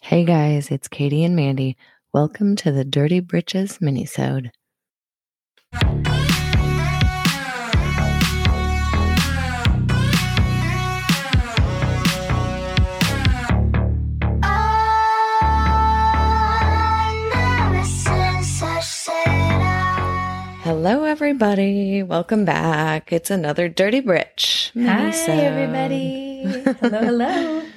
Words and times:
Hey 0.00 0.24
guys, 0.24 0.70
it's 0.70 0.88
Katie 0.88 1.22
and 1.24 1.36
Mandy. 1.36 1.76
Welcome 2.14 2.56
to 2.56 2.72
the 2.72 2.84
Dirty 2.84 3.20
Britches 3.20 3.78
minisode. 3.78 4.50
Hello, 20.62 21.04
everybody. 21.04 22.02
Welcome 22.02 22.44
back. 22.46 23.12
It's 23.12 23.30
another 23.30 23.68
Dirty 23.68 24.00
Britch. 24.00 24.70
Hi, 24.74 25.10
everybody. 25.10 26.44
Hello, 26.80 27.00
hello. 27.00 27.62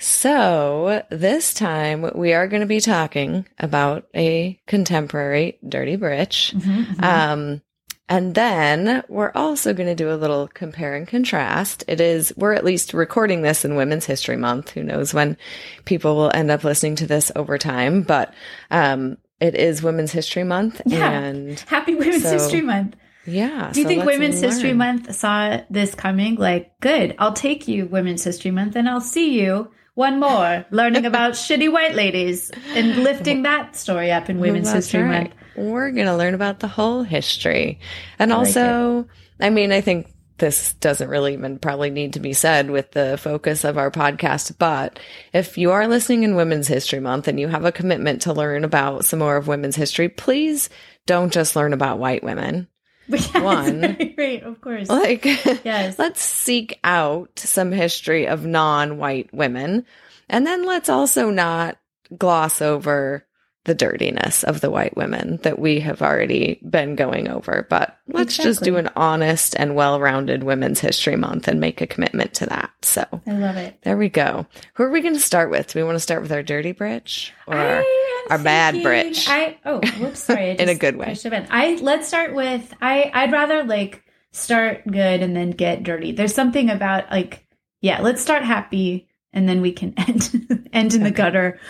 So, 0.00 1.02
this 1.10 1.52
time 1.54 2.08
we 2.14 2.32
are 2.32 2.46
going 2.46 2.60
to 2.60 2.66
be 2.66 2.80
talking 2.80 3.46
about 3.58 4.06
a 4.14 4.60
contemporary 4.66 5.58
Dirty 5.68 5.96
Britch. 5.96 6.54
Mm-hmm, 6.56 7.02
Um, 7.04 7.62
and 8.08 8.34
then 8.34 9.02
we're 9.08 9.32
also 9.34 9.74
going 9.74 9.88
to 9.88 9.94
do 9.96 10.10
a 10.10 10.16
little 10.16 10.48
compare 10.48 10.94
and 10.94 11.06
contrast. 11.06 11.84
It 11.88 12.00
is, 12.00 12.32
we're 12.36 12.54
at 12.54 12.64
least 12.64 12.94
recording 12.94 13.42
this 13.42 13.64
in 13.64 13.74
Women's 13.74 14.06
History 14.06 14.36
Month. 14.36 14.70
Who 14.70 14.82
knows 14.84 15.12
when 15.12 15.36
people 15.84 16.14
will 16.16 16.30
end 16.32 16.50
up 16.50 16.64
listening 16.64 16.96
to 16.96 17.06
this 17.06 17.30
over 17.36 17.58
time, 17.58 18.02
but, 18.02 18.32
um, 18.70 19.18
it 19.40 19.54
is 19.56 19.82
Women's 19.82 20.12
History 20.12 20.44
Month. 20.44 20.80
Yeah. 20.86 21.10
And 21.10 21.58
Happy 21.60 21.96
Women's 21.96 22.22
So, 22.22 22.30
History 22.32 22.60
Month. 22.62 22.94
yeah. 23.26 23.70
Do 23.72 23.80
you 23.80 23.84
so 23.84 23.88
think 23.88 24.04
Women's 24.04 24.40
History. 24.40 24.72
Month 24.72 25.14
saw 25.14 25.60
this 25.68 25.94
coming? 25.94 26.36
Like, 26.36 26.78
good, 26.80 27.14
I'll 27.18 27.34
take 27.34 27.66
you, 27.68 27.86
Women's 27.86 28.22
History 28.24 28.52
Month, 28.52 28.74
and 28.76 28.88
I'll 28.88 29.00
see 29.00 29.40
you 29.40 29.70
one 29.98 30.20
more 30.20 30.64
learning 30.70 31.04
about 31.04 31.32
shitty 31.44 31.70
white 31.70 31.96
ladies 31.96 32.52
and 32.68 33.02
lifting 33.02 33.42
that 33.42 33.74
story 33.74 34.12
up 34.12 34.30
in 34.30 34.38
Women's 34.38 34.72
History 34.72 35.02
right. 35.02 35.22
Month. 35.24 35.34
We're 35.56 35.90
going 35.90 36.06
to 36.06 36.14
learn 36.14 36.34
about 36.34 36.60
the 36.60 36.68
whole 36.68 37.02
history. 37.02 37.80
And 38.16 38.32
I 38.32 38.36
like 38.36 38.46
also, 38.46 39.08
I 39.40 39.50
mean, 39.50 39.72
I 39.72 39.80
think 39.80 40.06
this 40.38 40.74
doesn't 40.74 41.08
really 41.08 41.32
even 41.32 41.58
probably 41.58 41.90
need 41.90 42.12
to 42.12 42.20
be 42.20 42.32
said 42.32 42.70
with 42.70 42.92
the 42.92 43.18
focus 43.18 43.64
of 43.64 43.76
our 43.76 43.90
podcast, 43.90 44.56
but 44.56 45.00
if 45.32 45.58
you 45.58 45.72
are 45.72 45.88
listening 45.88 46.22
in 46.22 46.36
Women's 46.36 46.68
History 46.68 47.00
Month 47.00 47.26
and 47.26 47.40
you 47.40 47.48
have 47.48 47.64
a 47.64 47.72
commitment 47.72 48.22
to 48.22 48.32
learn 48.32 48.62
about 48.62 49.04
some 49.04 49.18
more 49.18 49.36
of 49.36 49.48
women's 49.48 49.74
history, 49.74 50.08
please 50.08 50.70
don't 51.06 51.32
just 51.32 51.56
learn 51.56 51.72
about 51.72 51.98
white 51.98 52.22
women. 52.22 52.68
Yes, 53.34 53.34
One. 53.34 53.96
right, 54.18 54.42
of 54.42 54.60
course. 54.60 54.88
Like, 54.88 55.24
Yes. 55.64 55.98
let's 55.98 56.20
seek 56.20 56.78
out 56.84 57.30
some 57.38 57.72
history 57.72 58.26
of 58.28 58.44
non 58.44 58.98
white 58.98 59.32
women. 59.32 59.86
And 60.28 60.46
then 60.46 60.64
let's 60.66 60.88
also 60.88 61.30
not 61.30 61.78
gloss 62.16 62.60
over 62.60 63.24
the 63.68 63.74
dirtiness 63.74 64.44
of 64.44 64.62
the 64.62 64.70
white 64.70 64.96
women 64.96 65.36
that 65.42 65.58
we 65.58 65.78
have 65.80 66.00
already 66.00 66.58
been 66.68 66.96
going 66.96 67.28
over. 67.28 67.66
But 67.68 67.98
let's 68.08 68.34
just 68.34 68.62
do 68.62 68.78
an 68.78 68.88
honest 68.96 69.54
and 69.58 69.76
well 69.76 70.00
rounded 70.00 70.42
Women's 70.42 70.80
History 70.80 71.16
Month 71.16 71.48
and 71.48 71.60
make 71.60 71.82
a 71.82 71.86
commitment 71.86 72.32
to 72.34 72.46
that. 72.46 72.70
So 72.80 73.04
I 73.26 73.32
love 73.32 73.56
it. 73.56 73.78
there 73.82 73.98
we 73.98 74.08
go. 74.08 74.46
Who 74.74 74.84
are 74.84 74.90
we 74.90 75.02
going 75.02 75.14
to 75.14 75.20
start 75.20 75.50
with? 75.50 75.72
Do 75.72 75.78
we 75.78 75.84
want 75.84 75.96
to 75.96 76.00
start 76.00 76.22
with 76.22 76.32
our 76.32 76.42
dirty 76.42 76.72
britch 76.72 77.34
or 77.46 77.84
our 78.30 78.38
bad 78.38 78.82
britch? 78.82 79.28
I 79.28 79.58
oh, 79.66 79.80
whoops, 80.00 80.24
sorry. 80.24 80.52
I 80.52 80.54
In 80.58 80.70
a 80.70 80.74
good 80.74 80.96
way. 80.96 81.06
pushed 81.06 81.26
a 81.26 81.30
button. 81.30 81.48
I 81.50 81.74
let's 81.82 82.08
start 82.08 82.34
with 82.34 82.74
I. 82.80 83.10
I'd 83.12 83.32
rather 83.32 83.64
like 83.64 84.02
start 84.32 84.86
good 84.86 85.22
and 85.22 85.36
then 85.36 85.50
get 85.50 85.82
dirty. 85.82 86.12
There's 86.12 86.34
something 86.34 86.70
about 86.70 87.10
like 87.10 87.46
yeah. 87.82 88.00
Let's 88.00 88.22
start 88.22 88.44
happy 88.44 89.08
and 89.34 89.46
then 89.46 89.60
we 89.60 89.72
can 89.72 89.92
end 89.98 90.66
end 90.72 90.94
in 90.94 91.02
the 91.02 91.10
gutter 91.10 91.60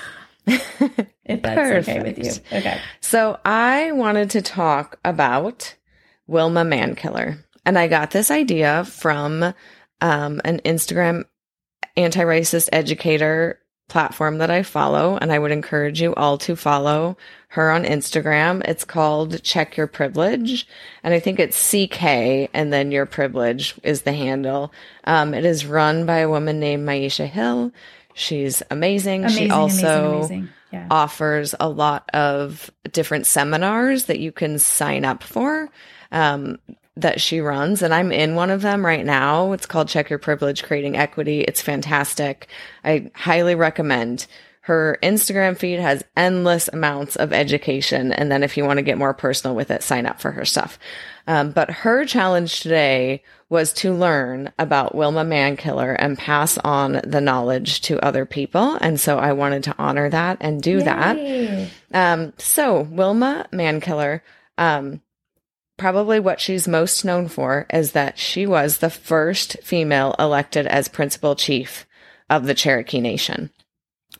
if 1.25 1.43
that's 1.43 1.89
okay 1.89 2.03
with 2.03 2.19
you. 2.19 2.25
Perfect. 2.25 2.53
Okay. 2.53 2.81
So 3.01 3.39
I 3.45 3.93
wanted 3.93 4.31
to 4.31 4.43
talk 4.43 4.99
about 5.05 5.75
Wilma 6.27 6.65
Mankiller. 6.65 7.43
And 7.65 7.79
I 7.79 7.89
got 7.89 8.13
this 8.13 8.31
idea 8.31 8.85
from 8.85 9.43
um, 10.01 10.41
an 10.45 10.61
Instagram 10.65 11.25
anti 11.97 12.21
racist 12.21 12.69
educator 12.73 13.59
platform 13.89 14.39
that 14.39 14.51
I 14.51 14.63
follow. 14.63 15.17
And 15.17 15.33
I 15.33 15.39
would 15.39 15.51
encourage 15.51 16.01
you 16.01 16.15
all 16.15 16.39
to 16.39 16.55
follow 16.55 17.17
her 17.49 17.71
on 17.71 17.85
Instagram. 17.85 18.63
It's 18.67 18.85
called 18.85 19.43
Check 19.43 19.77
Your 19.77 19.87
Privilege. 19.87 20.67
And 21.03 21.15
I 21.15 21.21
think 21.21 21.41
it's 21.41 21.71
CK 21.71 22.51
and 22.53 22.73
then 22.73 22.93
Your 22.93 23.07
Privilege 23.07 23.75
is 23.83 24.03
the 24.03 24.13
handle. 24.13 24.73
Um, 25.05 25.35
it 25.35 25.45
is 25.45 25.67
run 25.67 26.07
by 26.07 26.19
a 26.19 26.29
woman 26.29 26.61
named 26.61 26.87
Myisha 26.87 27.27
Hill. 27.27 27.73
She's 28.19 28.63
amazing. 28.71 29.25
Amazing. 29.25 29.45
she 29.45 29.51
also 29.51 30.17
amazing. 30.17 30.37
Amazing. 30.39 30.49
Yeah. 30.73 30.87
offers 30.91 31.55
a 31.59 31.69
lot 31.69 32.11
of 32.13 32.71
different 32.93 33.27
seminars 33.27 34.05
that 34.05 34.19
you 34.19 34.33
can 34.33 34.59
sign 34.59 35.05
up 35.07 35.23
for 35.23 35.71
um, 36.13 36.59
that 36.97 37.21
she 37.21 37.41
runs. 37.41 37.81
And 37.81 37.95
I'm 37.95 38.13
in 38.13 38.35
one 38.35 38.51
of 38.51 38.61
them 38.61 38.85
right 38.85 39.07
now. 39.07 39.53
It's 39.53 39.67
called 39.67 39.89
Check 39.89 40.11
Your 40.11 40.19
Privilege 40.19 40.65
Creating 40.65 40.97
Equity. 40.97 41.41
It's 41.41 41.63
fantastic. 41.63 42.49
I 42.85 43.11
highly 43.15 43.55
recommend. 43.55 44.27
Her 44.69 44.99
Instagram 45.03 45.57
feed 45.57 45.81
has 45.81 46.05
endless 46.15 46.69
amounts 46.69 47.17
of 47.17 47.33
education. 47.33 48.13
And 48.13 48.31
then 48.31 48.43
if 48.43 48.59
you 48.59 48.67
want 48.67 48.77
to 48.77 48.83
get 48.83 48.99
more 48.99 49.15
personal 49.15 49.57
with 49.57 49.71
it, 49.71 49.83
sign 49.83 50.05
up 50.05 50.21
for 50.21 50.31
her 50.31 50.45
stuff. 50.45 50.79
Um, 51.27 51.53
but 51.53 51.71
her 51.71 52.05
challenge 52.05 52.61
today 52.61 53.23
was 53.49 53.73
to 53.73 53.95
learn 53.95 54.53
about 54.59 54.95
Wilma 54.95 55.25
Mankiller 55.25 55.97
and 55.99 56.19
pass 56.19 56.59
on 56.59 57.01
the 57.03 57.23
knowledge 57.23 57.81
to 57.81 57.99
other 58.05 58.27
people. 58.27 58.77
And 58.83 59.01
so 59.01 59.19
I 59.19 59.33
wanted 59.33 59.63
to 59.65 59.75
honor 59.79 60.11
that 60.11 60.37
and 60.43 60.61
do 60.61 60.83
that. 60.83 61.17
Um, 61.95 62.35
so 62.37 62.83
Wilma 62.83 63.47
Mankiller, 63.51 64.21
um, 64.59 65.01
probably 65.79 66.21
what 66.21 66.43
she's 66.43 66.69
most 66.69 67.07
known 67.07 67.29
for 67.29 67.67
is 67.73 67.93
that 67.93 68.19
she 68.19 68.47
was 68.47 68.79
the 68.79 68.91
first 68.91 69.57
female 69.63 70.15
elected 70.19 70.67
as 70.67 70.89
principal 70.89 71.37
chief 71.37 71.87
of 72.29 72.45
the 72.45 72.53
Cherokee 72.53 73.01
Nation. 73.01 73.49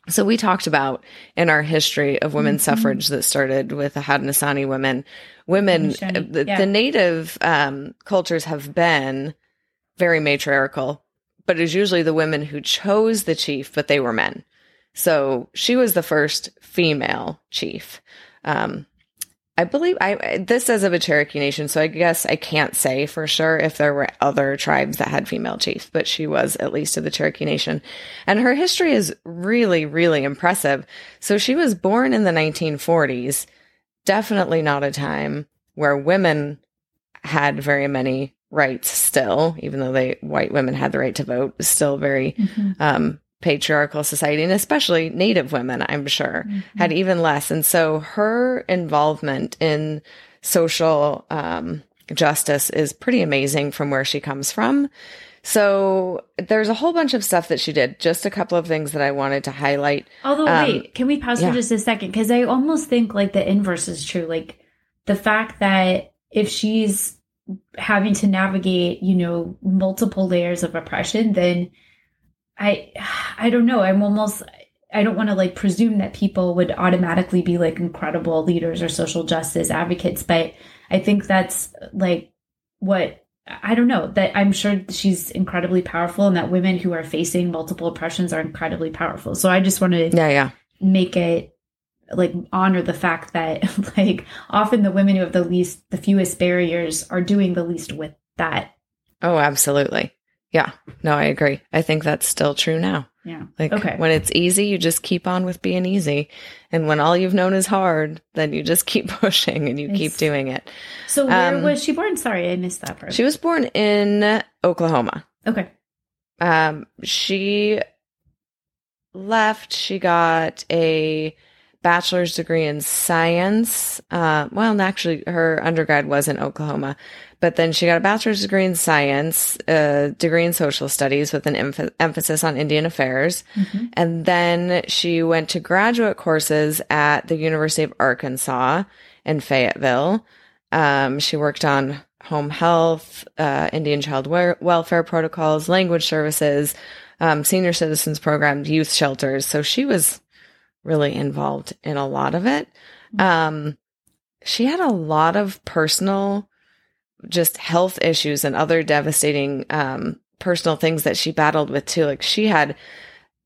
So 0.09 0.25
we 0.25 0.37
talked 0.37 0.67
about 0.67 1.05
in 1.37 1.51
our 1.51 1.63
history 1.63 2.21
of 2.21 2.35
women's 2.35 2.63
Mhm. 2.63 2.65
suffrage 2.65 3.09
that 3.09 3.23
started 3.23 3.73
with 3.73 3.95
the 3.95 4.01
Haudenosaunee 4.01 4.67
women, 4.67 5.05
women, 5.47 5.91
the, 5.91 6.45
yeah. 6.47 6.59
the 6.59 6.67
native 6.67 7.37
um, 7.41 7.95
cultures 8.05 8.45
have 8.45 8.75
been 8.75 9.35
very 9.97 10.21
matriarchal, 10.21 11.05
but 11.47 11.59
it's 11.61 11.75
usually 11.75 12.03
the 12.03 12.15
women 12.15 12.43
who 12.43 12.61
chose 12.61 13.25
the 13.25 13.35
chief, 13.35 13.73
but 13.73 13.89
they 13.89 14.01
were 14.01 14.13
men. 14.13 14.45
So 14.95 15.49
she 15.55 15.77
was 15.77 15.93
the 15.93 16.03
first 16.03 16.51
female 16.61 17.41
chief. 17.51 18.01
Um, 18.45 18.87
I 19.59 19.65
believe 19.65 19.99
I 20.01 20.39
this 20.39 20.69
is 20.69 20.85
of 20.85 20.93
a 20.93 21.01
Cherokee 21.01 21.41
nation, 21.41 21.67
so 21.67 21.81
I 21.81 21.89
guess 21.89 22.25
I 22.25 22.37
can't 22.37 22.77
say 22.77 23.07
for 23.07 23.27
sure 23.27 23.59
if 23.59 23.77
there 23.77 23.93
were 23.93 24.07
other 24.21 24.57
tribes 24.57 24.99
that 24.99 25.09
had 25.09 25.27
female 25.27 25.59
chiefs, 25.59 25.91
but 25.93 26.07
she 26.07 26.29
was 26.29 26.55
at 26.57 26.73
least 26.73 26.97
of 26.97 27.03
the 27.03 27.11
Cherokee 27.11 27.45
nation. 27.45 27.83
And 28.29 28.39
her 28.39 28.55
history 28.55 28.93
is 28.93 29.13
really, 29.25 29.85
really 29.85 30.23
impressive. 30.23 30.87
So 31.19 31.39
she 31.39 31.57
was 31.57 31.75
born 31.75 32.15
in 32.15 32.23
the 32.23 32.31
1940s, 32.31 33.47
definitely 34.05 34.63
not 34.63 34.85
a 34.85 34.93
time 34.93 35.47
where 35.75 35.97
women 35.97 36.61
had 37.25 37.61
very 37.61 37.89
many 37.89 38.37
rights 38.53 38.89
still, 38.89 39.57
even 39.59 39.81
though 39.81 39.93
they 39.93 40.19
white 40.21 40.53
women 40.53 40.75
had 40.75 40.93
the 40.93 41.01
right 41.01 41.17
to 41.17 41.25
vote, 41.25 41.57
still 41.61 41.99
very 41.99 42.33
Mhm. 42.39 42.77
um, 42.81 43.21
patriarchal 43.41 44.05
society, 44.05 44.43
and 44.43 44.53
especially 44.53 45.11
Native 45.11 45.53
women, 45.53 45.85
I'm 45.89 46.07
sure, 46.07 46.47
had 46.77 46.93
even 46.93 47.23
less. 47.23 47.51
And 47.51 47.65
so 47.65 48.01
her 48.01 48.61
involvement 48.69 49.57
in 49.61 50.03
social 50.43 51.25
um, 51.31 51.83
justice 52.13 52.71
is 52.71 52.93
pretty 52.93 53.23
amazing 53.23 53.73
from 53.73 53.91
where 53.91 54.05
she 54.05 54.21
comes 54.21 54.51
from. 54.51 54.89
So 55.43 56.25
there's 56.37 56.69
a 56.69 56.75
whole 56.75 56.93
bunch 56.93 57.15
of 57.15 57.25
stuff 57.25 57.49
that 57.49 57.61
she 57.61 57.73
did. 57.73 58.01
Just 58.01 58.27
a 58.27 58.31
couple 58.31 58.59
of 58.59 58.67
things 58.67 58.93
that 58.93 59.03
I 59.03 59.13
wanted 59.13 59.45
to 59.45 59.51
highlight. 59.51 60.07
Although, 60.25 60.49
Um, 60.49 60.65
wait, 60.65 60.95
can 60.95 61.07
we 61.07 61.19
pause 61.19 61.41
yeah. 61.41 61.49
for 61.49 61.55
just 61.55 61.71
a 61.71 61.79
second? 61.79 62.11
Because 62.11 62.31
I 62.31 62.43
almost 62.43 62.89
think 62.89 63.15
like 63.15 63.33
the 63.33 63.49
inverse 63.49 63.89
is 63.89 64.05
true. 64.05 64.27
Like 64.27 64.59
the 65.07 65.15
fact 65.15 65.61
that 65.61 66.13
if 66.31 66.49
she's 66.49 67.17
having 67.79 68.13
to 68.15 68.27
navigate, 68.27 69.03
you 69.03 69.15
know, 69.15 69.57
multiple 69.63 70.29
layers 70.29 70.65
of 70.65 70.75
oppression, 70.75 71.33
then 71.33 71.71
I, 72.59 72.93
I 73.39 73.51
don't 73.51 73.67
know. 73.67 73.81
I'm 73.81 74.03
almost, 74.03 74.43
I 74.93 75.03
don't 75.03 75.17
want 75.17 75.29
to 75.29 75.35
like 75.35 75.55
presume 75.55 75.99
that 75.99 76.15
people 76.15 76.55
would 76.57 76.71
automatically 76.73 77.43
be 77.43 77.59
like 77.59 77.79
incredible 77.79 78.43
leaders 78.45 78.83
or 78.83 78.89
social 78.89 79.25
justice 79.25 79.71
advocates, 79.71 80.23
but 80.23 80.55
I 80.91 80.99
think 80.99 81.27
that's 81.27 81.73
like 81.93 82.33
what 82.81 83.25
I 83.47 83.75
don't 83.75 83.89
know 83.89 84.09
that 84.13 84.37
I'm 84.37 84.53
sure 84.53 84.83
she's 84.91 85.31
incredibly 85.31 85.83
powerful 85.83 86.27
and 86.27 86.37
that 86.37 86.51
women 86.51 86.79
who 86.79 86.93
are 86.93 87.05
facing 87.05 87.51
multiple 87.51 87.87
oppressions 87.87 88.33
are 88.33 88.41
incredibly 88.41 88.91
powerful. 88.91 89.35
So 89.35 89.49
I 89.49 89.61
just 89.61 89.81
want 89.81 89.93
to 89.95 90.09
Yeah, 90.09 90.29
yeah. 90.29 90.51
make 90.81 91.17
it 91.17 91.55
like 92.13 92.35
honor 92.53 92.83
the 92.83 92.95
fact 92.95 93.35
that 93.35 93.63
like 93.97 94.25
often 94.51 94.83
the 94.83 94.91
women 94.91 95.17
who 95.17 95.23
have 95.23 95.33
the 95.33 95.45
least 95.45 95.89
the 95.91 95.97
fewest 95.99 96.39
barriers 96.39 97.09
are 97.11 97.21
doing 97.21 97.53
the 97.55 97.65
least 97.65 97.93
with 97.93 98.15
that 98.37 98.73
Oh, 99.21 99.37
absolutely. 99.37 100.13
Yeah. 100.51 100.71
No, 101.03 101.15
I 101.15 101.25
agree. 101.25 101.61
I 101.73 101.83
think 101.83 102.05
that's 102.05 102.27
still 102.27 102.55
true 102.55 102.79
now. 102.81 103.07
Yeah. 103.25 103.43
Like 103.59 103.73
Okay. 103.73 103.97
when 103.99 104.11
it's 104.11 104.31
easy, 104.35 104.67
you 104.67 104.79
just 104.79 105.03
keep 105.03 105.27
on 105.27 105.45
with 105.45 105.61
being 105.61 105.85
easy. 105.85 106.31
And 106.73 106.87
when 106.89 107.01
all 107.01 107.15
you've 107.17 107.35
known 107.35 107.53
is 107.53 107.67
hard, 107.67 108.23
then 108.35 108.55
you 108.55 108.63
just 108.63 108.87
keep 108.93 109.09
pushing 109.09 109.69
and 109.69 109.79
you 109.79 109.91
keep 109.93 110.17
doing 110.17 110.49
it. 110.49 110.71
So 111.07 111.27
where 111.27 111.55
Um, 111.57 111.63
was 111.63 111.85
she 111.85 111.93
born? 111.93 112.17
Sorry, 112.17 112.51
I 112.51 112.57
missed 112.57 112.81
that 112.81 112.99
part. 112.99 113.13
She 113.13 113.25
was 113.25 113.37
born 113.37 113.65
in 113.67 114.43
Oklahoma. 114.65 115.27
okay. 115.47 115.69
Um, 116.41 116.87
she 117.03 117.81
left, 119.15 119.73
she 119.73 119.99
got 119.99 120.65
a 120.71 121.37
bachelor's 121.83 122.35
degree 122.35 122.65
in 122.65 122.81
science. 122.81 124.01
Uh, 124.11 124.49
well, 124.53 124.81
actually, 124.81 125.25
her 125.27 125.61
undergrad 125.63 126.07
was 126.07 126.29
in 126.29 126.39
Oklahoma, 126.39 126.97
but 127.41 127.57
then 127.57 127.73
she 127.73 127.87
got 127.87 127.99
a 127.99 128.01
bachelor's 128.01 128.43
degree 128.43 128.65
in 128.65 128.75
science, 128.75 129.57
a 129.69 130.15
degree 130.19 130.45
in 130.45 130.53
social 130.53 130.89
studies 130.89 131.33
with 131.33 131.47
an 131.47 131.55
emph- 131.55 131.91
emphasis 132.01 132.43
on 132.43 132.57
Indian 132.57 132.87
affairs. 132.87 133.45
Mhm. 133.55 133.91
And 133.95 134.25
then 134.25 134.83
she 134.89 135.23
went 135.23 135.51
to 135.51 135.61
graduate 135.61 136.17
courses 136.17 136.81
at 136.91 137.29
the 137.29 137.37
University 137.37 137.85
of 137.85 137.95
Arkansas 138.01 138.85
in 139.25 139.41
Fayetteville. 139.41 140.27
Um, 140.73 141.19
she 141.19 141.37
worked 141.37 141.65
on 141.65 142.01
home 142.25 142.51
health, 142.51 143.27
uh, 143.39 143.71
Indian 143.73 144.01
child 144.01 144.27
we- 144.27 144.55
welfare 144.61 145.03
protocols, 145.03 145.69
language 145.69 146.07
services, 146.07 146.75
um, 147.21 147.45
senior 147.45 147.73
citizens 147.73 148.19
programs, 148.19 148.69
youth 148.69 148.93
shelters. 148.93 149.47
So 149.47 149.63
she 149.63 149.85
was 149.85 150.21
really 150.85 151.15
involved 151.15 151.75
in 151.83 151.97
a 151.97 152.07
lot 152.07 152.35
of 152.35 152.47
it. 152.47 152.69
Um, 153.19 153.77
she 154.45 154.67
had 154.67 154.81
a 154.81 154.89
lot 154.93 155.37
of 155.37 155.65
personal, 155.65 156.48
just 157.29 157.57
health 157.57 157.99
issues 158.03 158.45
and 158.45 158.55
other 158.55 158.83
devastating 158.83 159.65
um, 159.71 160.21
personal 160.39 160.77
things 160.77 161.03
that 161.03 161.17
she 161.17 161.33
battled 161.33 161.71
with 161.71 161.85
too. 161.87 162.05
Like 162.05 162.23
she 162.23 162.47
had 162.47 162.77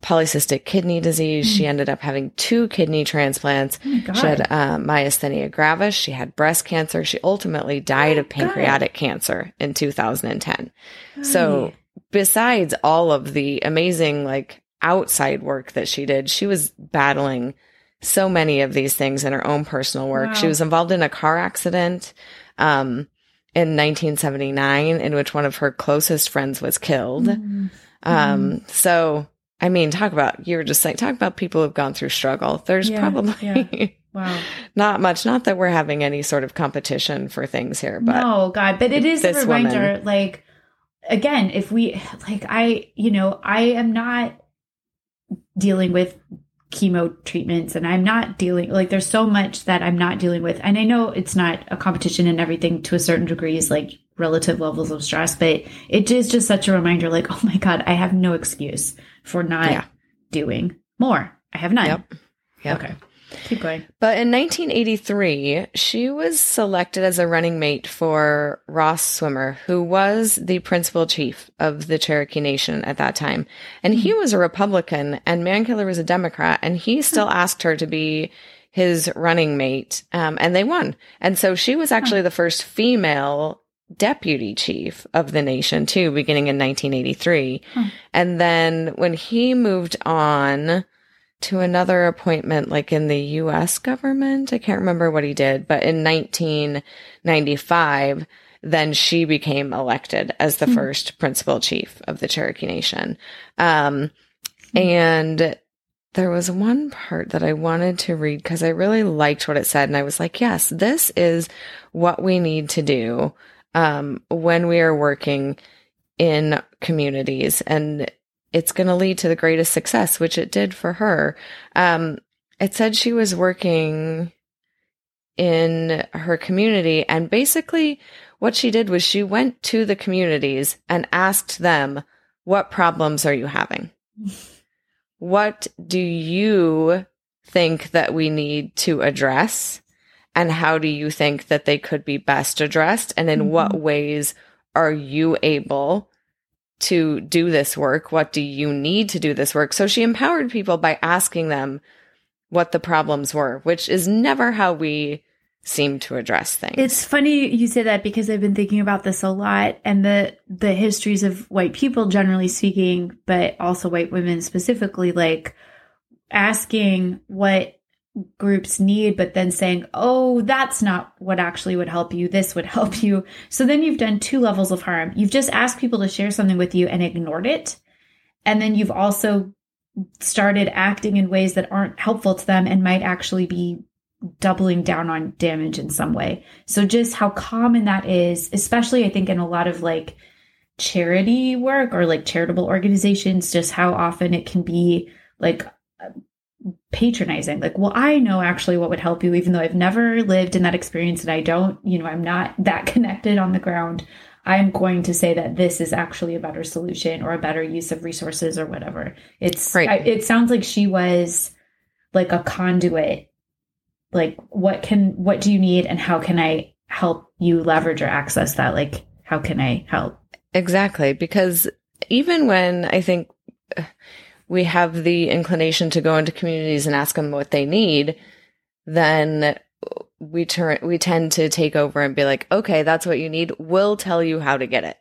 polycystic 0.03 0.65
kidney 0.65 1.01
disease. 1.01 1.49
She 1.49 1.63
Mm. 1.63 1.69
ended 1.69 1.89
up 1.89 2.01
having 2.01 2.33
two 2.33 2.67
kidney 2.69 3.05
transplants. 3.05 3.79
Oh. 3.87 4.13
She 4.15 4.27
had 4.27 4.41
uh, 4.51 4.77
myasthenia 4.79 5.49
gravis. 5.51 5.95
She 5.95 6.11
had 6.11 6.35
breast 6.35 6.65
cancer. 6.65 7.05
She 7.05 7.21
ultimately 7.23 7.79
died 7.81 8.17
Oh, 8.17 8.21
of 8.21 8.29
pancreatic 8.29 8.95
cancer 8.95 9.53
in 9.61 9.75
2010. 9.75 10.73
So 11.23 11.73
besides 12.11 12.75
all 12.83 13.13
of 13.13 13.33
the 13.33 13.61
amazing 13.65 14.25
like 14.25 14.61
outside 14.83 15.41
work 15.43 15.73
that 15.73 15.87
she 15.87 16.05
did, 16.05 16.29
she 16.29 16.47
was 16.49 16.71
battling 16.71 17.55
so 18.01 18.29
many 18.29 18.63
of 18.63 18.73
these 18.73 18.97
things 18.97 19.23
in 19.23 19.33
her 19.33 19.47
own 19.47 19.65
personal 19.65 20.09
work. 20.09 20.35
She 20.35 20.49
was 20.49 20.61
involved 20.61 20.91
in 20.91 21.03
a 21.05 21.09
car 21.09 21.39
accident 21.39 22.13
um, 22.59 23.07
in 23.55 23.77
1979 23.77 25.01
in 25.01 25.15
which 25.15 25.35
one 25.35 25.45
of 25.45 25.57
her 25.57 25.71
closest 25.73 26.31
friends 26.31 26.61
was 26.63 26.79
killed. 26.79 27.27
Mm. 27.27 27.71
Um, 28.03 28.65
so 28.67 29.27
I 29.61 29.69
mean, 29.69 29.91
talk 29.93 30.13
about 30.13 30.47
you 30.49 30.57
were 30.57 30.65
just 30.65 30.85
like, 30.85 30.97
talk 30.97 31.15
about 31.15 31.37
people 31.37 31.63
who've 31.63 31.73
gone 31.75 31.95
through 31.95 32.09
struggle. 32.09 32.59
There's 32.67 32.91
Yeah, 32.91 33.01
probably 33.01 33.35
yeah. 33.41 33.87
Wow. 34.15 34.39
not 34.77 35.01
much. 35.01 35.25
Not 35.25 35.45
that 35.45 35.57
we're 35.57 35.69
having 35.71 36.05
any 36.05 36.21
sort 36.23 36.45
of 36.45 36.53
competition 36.53 37.29
for 37.31 37.47
things 37.47 37.81
here, 37.81 37.99
but 37.99 38.21
no, 38.21 38.51
God, 38.55 38.79
but 38.79 38.93
it 38.93 39.07
is 39.07 39.25
a 39.25 39.33
reminder. 39.33 39.79
woman- 39.81 40.05
Like, 40.05 40.45
again, 41.09 41.51
if 41.51 41.73
we 41.73 41.99
like, 42.29 42.45
I, 42.47 42.91
you 42.95 43.11
know, 43.11 43.41
I 43.43 43.63
am 43.63 43.93
not 43.93 44.35
dealing 45.57 45.93
with 45.93 46.17
chemo 46.73 47.15
treatments, 47.25 47.77
and 47.77 47.87
I'm 47.87 48.03
not 48.03 48.39
dealing 48.39 48.71
like 48.71 48.91
there's 48.91 49.07
so 49.07 49.27
much 49.27 49.67
that 49.67 49.83
I'm 49.83 49.97
not 49.97 50.19
dealing 50.19 50.43
with, 50.43 50.59
and 50.65 50.77
I 50.77 50.85
know 50.85 51.11
it's 51.11 51.37
not 51.37 51.63
a 51.69 51.77
competition, 51.77 52.27
and 52.27 52.41
everything 52.41 52.83
to 52.83 52.97
a 52.97 52.99
certain 52.99 53.27
degree 53.27 53.57
is 53.57 53.71
like 53.71 53.93
relative 54.19 54.59
levels 54.61 54.91
of 54.91 55.05
stress, 55.05 55.37
but 55.37 55.63
it 55.89 56.11
is 56.11 56.29
just 56.29 56.47
such 56.49 56.69
a 56.69 56.73
reminder. 56.73 57.09
Like, 57.09 57.31
oh 57.31 57.41
my 57.43 57.57
God, 57.57 57.85
I 57.87 57.93
have 57.93 58.13
no 58.13 58.33
excuse 58.33 58.95
for 59.23 59.43
not 59.43 59.71
Yeah. 59.71 59.85
doing 60.31 60.77
more. 60.99 61.31
I 61.53 61.59
have 61.59 61.73
none. 61.73 61.87
Yep. 61.87 62.15
Yep. 62.65 62.79
Okay, 62.83 62.95
keep 63.45 63.61
going. 63.61 63.85
But 64.01 64.19
in 64.19 64.31
1983, 64.31 65.67
she 65.75 66.11
was 66.11 66.41
selected 66.41 67.05
as 67.05 67.19
a 67.19 67.27
running 67.27 67.59
mate 67.59 67.87
for 67.87 68.61
Ross 68.67 69.03
Swimmer, 69.03 69.59
who 69.67 69.83
was 69.83 70.37
the 70.37 70.59
principal 70.61 71.07
chief 71.07 71.51
of 71.59 71.87
the 71.87 71.99
Cherokee 71.99 72.41
Nation 72.41 72.85
at 72.85 72.99
that 72.99 73.17
time. 73.17 73.47
And 73.83 73.95
he 73.95 74.13
was 74.15 74.33
a 74.33 74.39
Republican 74.39 75.21
and 75.27 75.45
Mankiller 75.45 75.87
was 75.87 75.99
a 75.99 76.05
Democrat. 76.05 76.59
And 76.63 76.77
he 76.77 77.03
still 77.03 77.29
asked 77.29 77.63
her 77.63 77.77
to 77.77 77.87
be 77.87 78.31
his 78.71 79.11
running 79.15 79.57
mate. 79.57 80.03
Um, 80.13 80.39
and 80.41 80.55
they 80.55 80.65
won. 80.65 80.97
And 81.21 81.39
so 81.39 81.55
she 81.55 81.77
was 81.77 81.93
actually 81.93 82.23
the 82.23 82.31
first 82.31 82.65
female 82.65 83.63
deputy 83.97 84.55
chief 84.55 85.07
of 85.15 85.33
the 85.33 85.43
nation 85.43 85.87
too, 85.87 86.11
beginning 86.11 86.47
in 86.47 86.59
1983. 86.59 87.61
Huh. 87.75 87.85
And 88.13 88.41
then 88.41 88.89
when 88.97 89.13
he 89.13 89.55
moved 89.55 89.97
on, 90.05 90.85
to 91.43 91.61
another 91.61 92.07
appointment 92.07 92.69
like 92.69 92.93
in 92.93 93.07
the 93.09 93.21
US 93.21 93.79
government. 93.79 94.53
I 94.53 94.59
can't 94.59 94.81
remember 94.81 95.11
what 95.11 95.25
he 95.25 95.33
did, 95.35 95.67
but 95.69 95.83
in 95.83 96.05
1995, 96.05 98.27
then 98.63 98.93
she 98.93 99.25
became 99.25 99.73
elected 99.73 100.33
as 100.39 100.59
the 100.59 100.67
Hmm. 100.67 100.75
first 100.75 101.19
principal 101.19 101.61
chief 101.61 102.01
of 102.07 102.21
the 102.21 102.29
Cherokee 102.29 102.67
Nation. 102.67 103.17
Um, 103.59 104.11
and 104.75 105.57
there 106.15 106.31
was 106.31 106.51
one 106.51 106.91
part 106.91 107.31
that 107.31 107.43
I 107.43 107.55
wanted 107.55 107.99
to 108.01 108.17
read 108.17 108.43
because 108.43 108.63
I 108.63 108.69
really 108.69 109.03
liked 109.03 109.49
what 109.49 109.57
it 109.57 109.67
said. 109.67 109.89
And 109.89 109.97
I 109.97 110.03
was 110.03 110.21
like, 110.21 110.41
yes, 110.41 110.69
this 110.69 111.11
is 111.17 111.49
what 111.93 112.23
we 112.23 112.39
need 112.39 112.69
to 112.71 112.83
do 112.83 113.33
um, 113.75 114.23
when 114.29 114.69
we 114.69 114.81
are 114.81 114.95
working 114.95 115.57
in 116.19 116.61
communities. 116.81 117.63
And 117.63 118.11
it's 118.53 118.73
going 118.73 118.87
to 118.87 118.95
lead 118.95 119.19
to 119.19 119.29
the 119.29 119.37
greatest 119.37 119.73
success, 119.73 120.21
which 120.21 120.39
it 120.39 120.53
did 120.53 120.75
for 120.75 120.95
her. 120.95 121.37
Um, 121.75 122.19
it 122.61 122.75
said 122.75 122.97
she 122.97 123.13
was 123.13 123.35
working 123.35 124.33
in 125.37 126.07
her 126.13 126.37
community, 126.37 127.09
and 127.09 127.31
basically, 127.31 128.01
what 128.39 128.55
she 128.55 128.71
did 128.71 128.91
was 128.91 129.03
she 129.03 129.23
went 129.23 129.63
to 129.65 129.85
the 129.85 129.97
communities 129.97 130.79
and 130.89 131.09
asked 131.13 131.59
them, 131.59 132.03
What 132.45 132.71
problems 132.71 133.25
are 133.25 133.35
you 133.35 133.47
having? 133.47 133.91
What 135.19 135.69
do 135.85 136.01
you 136.01 137.07
think 137.45 137.93
that 137.93 138.13
we 138.13 138.31
need 138.31 138.77
to 138.77 139.03
address? 139.03 139.81
And 140.35 140.51
how 140.51 140.79
do 140.79 140.89
you 140.89 141.11
think 141.11 141.49
that 141.49 141.65
they 141.65 141.79
could 141.79 142.05
be 142.05 142.17
best 142.17 142.61
addressed? 142.61 143.13
And 143.17 143.31
in 143.31 143.51
what 143.51 143.79
ways 143.79 144.35
are 144.75 144.93
you 144.93 145.37
able 145.43 146.11
to 146.83 147.21
do 147.21 147.51
this 147.51 147.77
work? 147.77 148.13
What 148.13 148.33
do 148.33 148.41
you 148.41 148.73
need 148.73 149.09
to 149.11 149.21
do 149.21 149.35
this 149.35 149.55
work? 149.55 149.73
So 149.73 149.87
she 149.87 150.03
empowered 150.03 150.51
people 150.51 150.79
by 150.79 150.99
asking 151.03 151.49
them 151.49 151.81
what 152.51 152.73
the 152.73 152.81
problems 152.81 153.33
were, 153.33 153.61
which 153.65 153.89
is 153.89 154.07
never 154.07 154.53
how 154.53 154.75
we 154.75 155.25
seem 155.65 155.99
to 156.01 156.17
address 156.17 156.57
things. 156.57 156.75
It's 156.77 157.05
funny 157.05 157.55
you 157.55 157.69
say 157.69 157.85
that 157.85 158.03
because 158.03 158.29
I've 158.29 158.41
been 158.41 158.55
thinking 158.55 158.81
about 158.81 159.05
this 159.05 159.23
a 159.23 159.31
lot 159.31 159.79
and 159.85 160.05
the 160.05 160.37
the 160.49 160.73
histories 160.73 161.23
of 161.23 161.49
white 161.51 161.73
people 161.73 162.07
generally 162.07 162.49
speaking, 162.49 163.17
but 163.27 163.57
also 163.61 163.89
white 163.89 164.11
women 164.11 164.43
specifically 164.43 165.13
like 165.13 165.55
asking 166.31 167.21
what 167.29 167.79
groups 168.39 168.79
need 168.79 169.17
but 169.17 169.35
then 169.35 169.51
saying, 169.51 169.87
"Oh, 169.95 170.43
that's 170.43 170.83
not 170.83 171.15
what 171.19 171.41
actually 171.41 171.77
would 171.77 171.89
help 171.89 172.13
you. 172.13 172.29
This 172.29 172.55
would 172.55 172.67
help 172.77 173.03
you." 173.03 173.25
So 173.49 173.65
then 173.65 173.83
you've 173.83 173.99
done 173.99 174.21
two 174.21 174.41
levels 174.41 174.73
of 174.73 174.83
harm. 174.83 175.13
You've 175.17 175.31
just 175.31 175.51
asked 175.51 175.79
people 175.79 176.01
to 176.01 176.09
share 176.09 176.31
something 176.31 176.59
with 176.59 176.75
you 176.75 176.89
and 176.89 177.03
ignored 177.03 177.47
it. 177.47 177.77
And 178.45 178.61
then 178.61 178.75
you've 178.75 178.91
also 178.91 179.53
started 180.21 180.69
acting 180.73 181.17
in 181.17 181.29
ways 181.29 181.55
that 181.55 181.71
aren't 181.71 182.01
helpful 182.01 182.35
to 182.35 182.47
them 182.47 182.67
and 182.67 182.83
might 182.83 183.03
actually 183.03 183.47
be 183.47 183.79
doubling 184.41 184.83
down 184.83 185.11
on 185.11 185.35
damage 185.39 185.79
in 185.79 185.91
some 185.91 186.13
way. 186.13 186.45
So 186.67 186.87
just 186.87 187.15
how 187.15 187.31
common 187.31 187.85
that 187.87 188.07
is, 188.07 188.51
especially 188.53 189.05
I 189.05 189.11
think 189.11 189.29
in 189.29 189.39
a 189.39 189.49
lot 189.49 189.67
of 189.67 189.83
like 189.83 190.17
charity 190.79 191.57
work 191.57 191.93
or 191.93 192.07
like 192.07 192.25
charitable 192.25 192.65
organizations, 192.67 193.53
just 193.53 193.73
how 193.73 193.93
often 193.93 194.33
it 194.33 194.47
can 194.47 194.63
be 194.63 195.11
like 195.39 195.67
patronizing. 196.93 197.61
Like, 197.61 197.79
well, 197.79 197.93
I 197.95 198.19
know 198.19 198.41
actually 198.41 198.77
what 198.77 198.91
would 198.91 199.01
help 199.01 199.23
you, 199.23 199.35
even 199.35 199.53
though 199.53 199.61
I've 199.61 199.75
never 199.75 200.23
lived 200.23 200.57
in 200.57 200.63
that 200.63 200.75
experience 200.75 201.23
and 201.23 201.31
I 201.31 201.41
don't, 201.41 201.79
you 201.85 201.99
know, 201.99 202.07
I'm 202.07 202.23
not 202.23 202.55
that 202.65 202.87
connected 202.87 203.39
on 203.39 203.53
the 203.53 203.59
ground. 203.59 204.07
I'm 204.45 204.73
going 204.73 205.05
to 205.05 205.15
say 205.15 205.35
that 205.35 205.55
this 205.55 205.81
is 205.81 205.93
actually 205.93 206.35
a 206.35 206.41
better 206.41 206.65
solution 206.65 207.23
or 207.23 207.33
a 207.33 207.39
better 207.39 207.63
use 207.63 207.93
of 207.93 208.03
resources 208.03 208.59
or 208.59 208.67
whatever. 208.67 209.15
It's 209.39 209.75
Right. 209.75 209.89
I, 209.89 209.97
it 209.99 210.25
sounds 210.25 210.51
like 210.51 210.65
she 210.65 210.87
was 210.87 211.53
like 212.13 212.33
a 212.33 212.43
conduit 212.43 213.31
like 214.13 214.37
what 214.51 214.83
can 214.83 215.13
what 215.13 215.41
do 215.41 215.51
you 215.51 215.59
need 215.59 215.87
and 215.87 215.99
how 215.99 216.19
can 216.19 216.39
i 216.39 216.75
help 216.85 217.33
you 217.39 217.63
leverage 217.63 218.03
or 218.03 218.07
access 218.07 218.57
that 218.57 218.75
like 218.75 219.07
how 219.23 219.39
can 219.39 219.59
i 219.59 219.87
help 219.89 220.23
Exactly. 220.55 221.13
Because 221.13 221.69
even 222.09 222.47
when 222.47 222.85
I 222.85 223.01
think 223.01 223.29
we 224.53 224.65
have 224.65 225.03
the 225.03 225.31
inclination 225.31 225.89
to 225.89 226.03
go 226.03 226.19
into 226.19 226.31
communities 226.31 226.87
and 226.87 226.95
ask 226.95 227.15
them 227.15 227.31
what 227.31 227.51
they 227.53 227.65
need, 227.65 228.17
then 228.85 229.59
we 230.19 230.45
turn, 230.45 230.79
we 230.83 230.99
tend 230.99 231.33
to 231.33 231.49
take 231.49 231.75
over 231.75 232.03
and 232.03 232.15
be 232.15 232.27
like, 232.27 232.47
okay, 232.53 232.83
that's 232.83 233.07
what 233.07 233.19
you 233.19 233.31
need. 233.31 233.51
We'll 233.59 233.97
tell 233.97 234.23
you 234.23 234.41
how 234.41 234.59
to 234.59 234.67
get 234.67 234.85
it. 234.85 234.99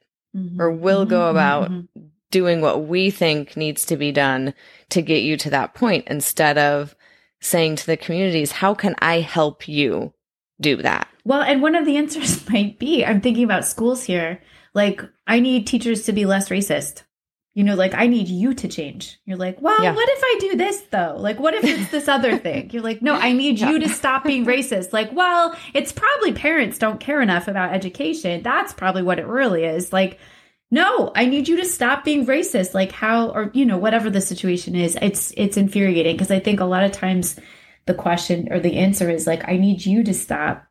Or 0.58 0.72
we'll 0.72 1.06
go 1.06 1.20
Mhm, 1.20 1.32
about 1.32 1.70
mhm, 1.70 1.88
doing 2.32 2.62
what 2.62 2.86
we 2.86 3.12
think 3.12 3.58
needs 3.58 3.86
to 3.88 3.98
be 3.98 4.14
done 4.14 4.54
to 4.92 5.02
get 5.02 5.22
you 5.22 5.36
to 5.36 5.50
that 5.50 5.74
point 5.74 6.08
instead 6.08 6.58
of 6.58 6.96
saying 7.42 7.76
to 7.76 7.86
the 7.86 7.98
communities, 7.98 8.54
how 8.54 8.74
can 8.74 8.96
I 9.00 9.20
help 9.20 9.68
you 9.68 10.14
do 10.62 10.78
that? 10.78 11.10
Well, 11.26 11.42
and 11.42 11.62
one 11.62 11.76
of 11.76 11.86
the 11.86 11.98
answers 12.02 12.50
might 12.50 12.80
be 12.80 13.04
I'm 13.04 13.20
thinking 13.20 13.44
about 13.44 13.66
schools 13.66 14.06
here. 14.06 14.42
Like, 14.74 15.02
I 15.28 15.42
need 15.42 15.68
teachers 15.68 16.04
to 16.04 16.14
be 16.14 16.24
less 16.24 16.48
racist. 16.48 17.04
You 17.54 17.66
know, 17.66 17.76
like, 17.76 17.94
I 17.94 18.08
need 18.08 18.30
you 18.30 18.54
to 18.54 18.68
change. 18.70 19.20
You're 19.26 19.38
like, 19.38 19.62
well, 19.62 19.84
Yeah. 19.84 19.94
what 19.94 20.08
if 20.10 20.24
I 20.24 20.38
do 20.40 20.56
this 20.56 20.82
though? 20.90 21.16
Like, 21.20 21.38
what 21.38 21.54
if 21.54 21.66
it's 21.66 21.92
this 21.92 22.08
other 22.08 22.38
thing? 22.38 22.70
You're 22.72 22.82
like, 22.82 23.02
no, 23.02 23.14
I 23.16 23.34
need 23.34 23.60
you 23.60 23.78
to 23.80 23.90
stop 23.90 24.24
being 24.24 24.46
racist. 24.46 24.94
Like, 24.94 25.12
well, 25.12 25.54
it's 25.74 25.92
probably 25.92 26.32
parents 26.32 26.78
don't 26.80 27.02
care 27.02 27.22
enough 27.22 27.50
about 27.50 27.74
education. 27.74 28.42
That's 28.42 28.72
probably 28.74 29.04
what 29.04 29.20
it 29.20 29.28
really 29.28 29.66
is. 29.66 29.92
Like, 29.92 30.18
no, 30.74 31.12
I 31.14 31.26
need 31.26 31.50
you 31.50 31.58
to 31.58 31.66
stop 31.66 32.06
being 32.06 32.26
racist. 32.26 32.74
Like 32.74 32.94
how 32.94 33.28
or 33.32 33.52
you 33.54 33.66
know, 33.66 33.78
whatever 33.78 34.10
the 34.10 34.22
situation 34.22 34.74
is. 34.74 34.98
It's 35.02 35.34
it's 35.36 35.58
infuriating 35.58 36.16
because 36.16 36.32
I 36.32 36.40
think 36.40 36.62
a 36.62 36.66
lot 36.66 36.86
of 36.86 36.94
times 36.94 37.38
the 37.86 37.94
question 37.94 38.48
or 38.52 38.62
the 38.62 38.78
answer 38.78 39.10
is 39.10 39.28
like 39.28 39.46
I 39.50 39.58
need 39.58 39.86
you 39.86 40.04
to 40.06 40.14
stop 40.14 40.64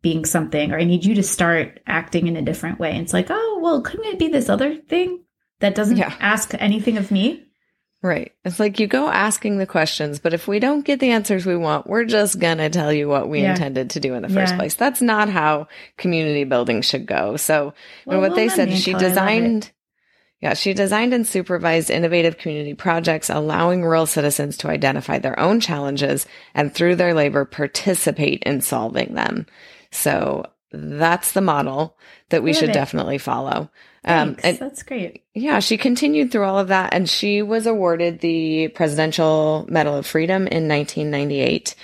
being 0.00 0.24
something 0.24 0.72
or 0.72 0.78
I 0.78 0.84
need 0.84 1.04
you 1.04 1.14
to 1.16 1.22
start 1.22 1.80
acting 1.86 2.28
in 2.28 2.36
a 2.36 2.42
different 2.42 2.78
way. 2.78 2.92
And 2.92 3.02
it's 3.02 3.12
like, 3.12 3.26
"Oh, 3.28 3.58
well, 3.62 3.82
couldn't 3.82 4.06
it 4.06 4.18
be 4.18 4.28
this 4.28 4.48
other 4.48 4.74
thing 4.76 5.24
that 5.60 5.74
doesn't 5.74 5.96
Yeah. 5.96 6.12
ask 6.20 6.54
anything 6.58 6.96
of 6.96 7.10
me?" 7.10 7.44
Right. 8.00 8.30
It's 8.44 8.60
like 8.60 8.78
you 8.78 8.86
go 8.86 9.08
asking 9.08 9.58
the 9.58 9.66
questions, 9.66 10.20
but 10.20 10.32
if 10.32 10.46
we 10.46 10.60
don't 10.60 10.84
get 10.84 11.00
the 11.00 11.10
answers 11.10 11.44
we 11.44 11.56
want, 11.56 11.88
we're 11.88 12.04
just 12.04 12.38
going 12.38 12.58
to 12.58 12.70
tell 12.70 12.92
you 12.92 13.08
what 13.08 13.28
we 13.28 13.40
Yeah. 13.42 13.50
intended 13.50 13.90
to 13.90 14.00
do 14.00 14.14
in 14.14 14.22
the 14.22 14.28
first 14.28 14.52
Yeah. 14.52 14.56
place. 14.58 14.74
That's 14.74 15.02
not 15.02 15.28
how 15.28 15.66
community 15.96 16.44
building 16.44 16.80
should 16.82 17.06
go. 17.06 17.36
So, 17.36 17.74
Well, 18.06 18.20
what 18.20 18.36
they 18.36 18.48
said, 18.48 18.72
she 18.72 18.92
Mankiller, 18.92 18.94
I 18.94 18.98
love 18.98 19.02
it. 19.02 19.08
designed, 19.08 19.70
yeah, 20.40 20.54
she 20.54 20.74
designed 20.74 21.12
and 21.12 21.26
supervised 21.26 21.90
innovative 21.90 22.38
community 22.38 22.74
projects, 22.74 23.30
allowing 23.30 23.82
rural 23.82 24.06
citizens 24.06 24.56
to 24.58 24.68
identify 24.68 25.18
their 25.18 25.36
own 25.40 25.58
challenges 25.58 26.24
and 26.54 26.72
through 26.72 26.94
their 26.94 27.14
labor 27.14 27.44
participate 27.44 28.44
in 28.44 28.60
solving 28.60 29.14
them. 29.14 29.44
So 29.90 30.44
that's 30.70 31.32
the 31.32 31.40
model 31.40 31.96
that 32.30 32.42
we 32.42 32.52
Love 32.52 32.60
should 32.60 32.70
it. 32.70 32.74
definitely 32.74 33.18
follow. 33.18 33.70
Um, 34.04 34.34
Thanks. 34.34 34.44
and 34.44 34.58
That's 34.58 34.82
great. 34.82 35.24
yeah, 35.34 35.60
she 35.60 35.76
continued 35.76 36.30
through 36.30 36.44
all 36.44 36.58
of 36.58 36.68
that 36.68 36.94
and 36.94 37.08
she 37.08 37.42
was 37.42 37.66
awarded 37.66 38.20
the 38.20 38.68
Presidential 38.68 39.66
Medal 39.68 39.96
of 39.96 40.06
Freedom 40.06 40.46
in 40.46 40.68
1998 40.68 41.74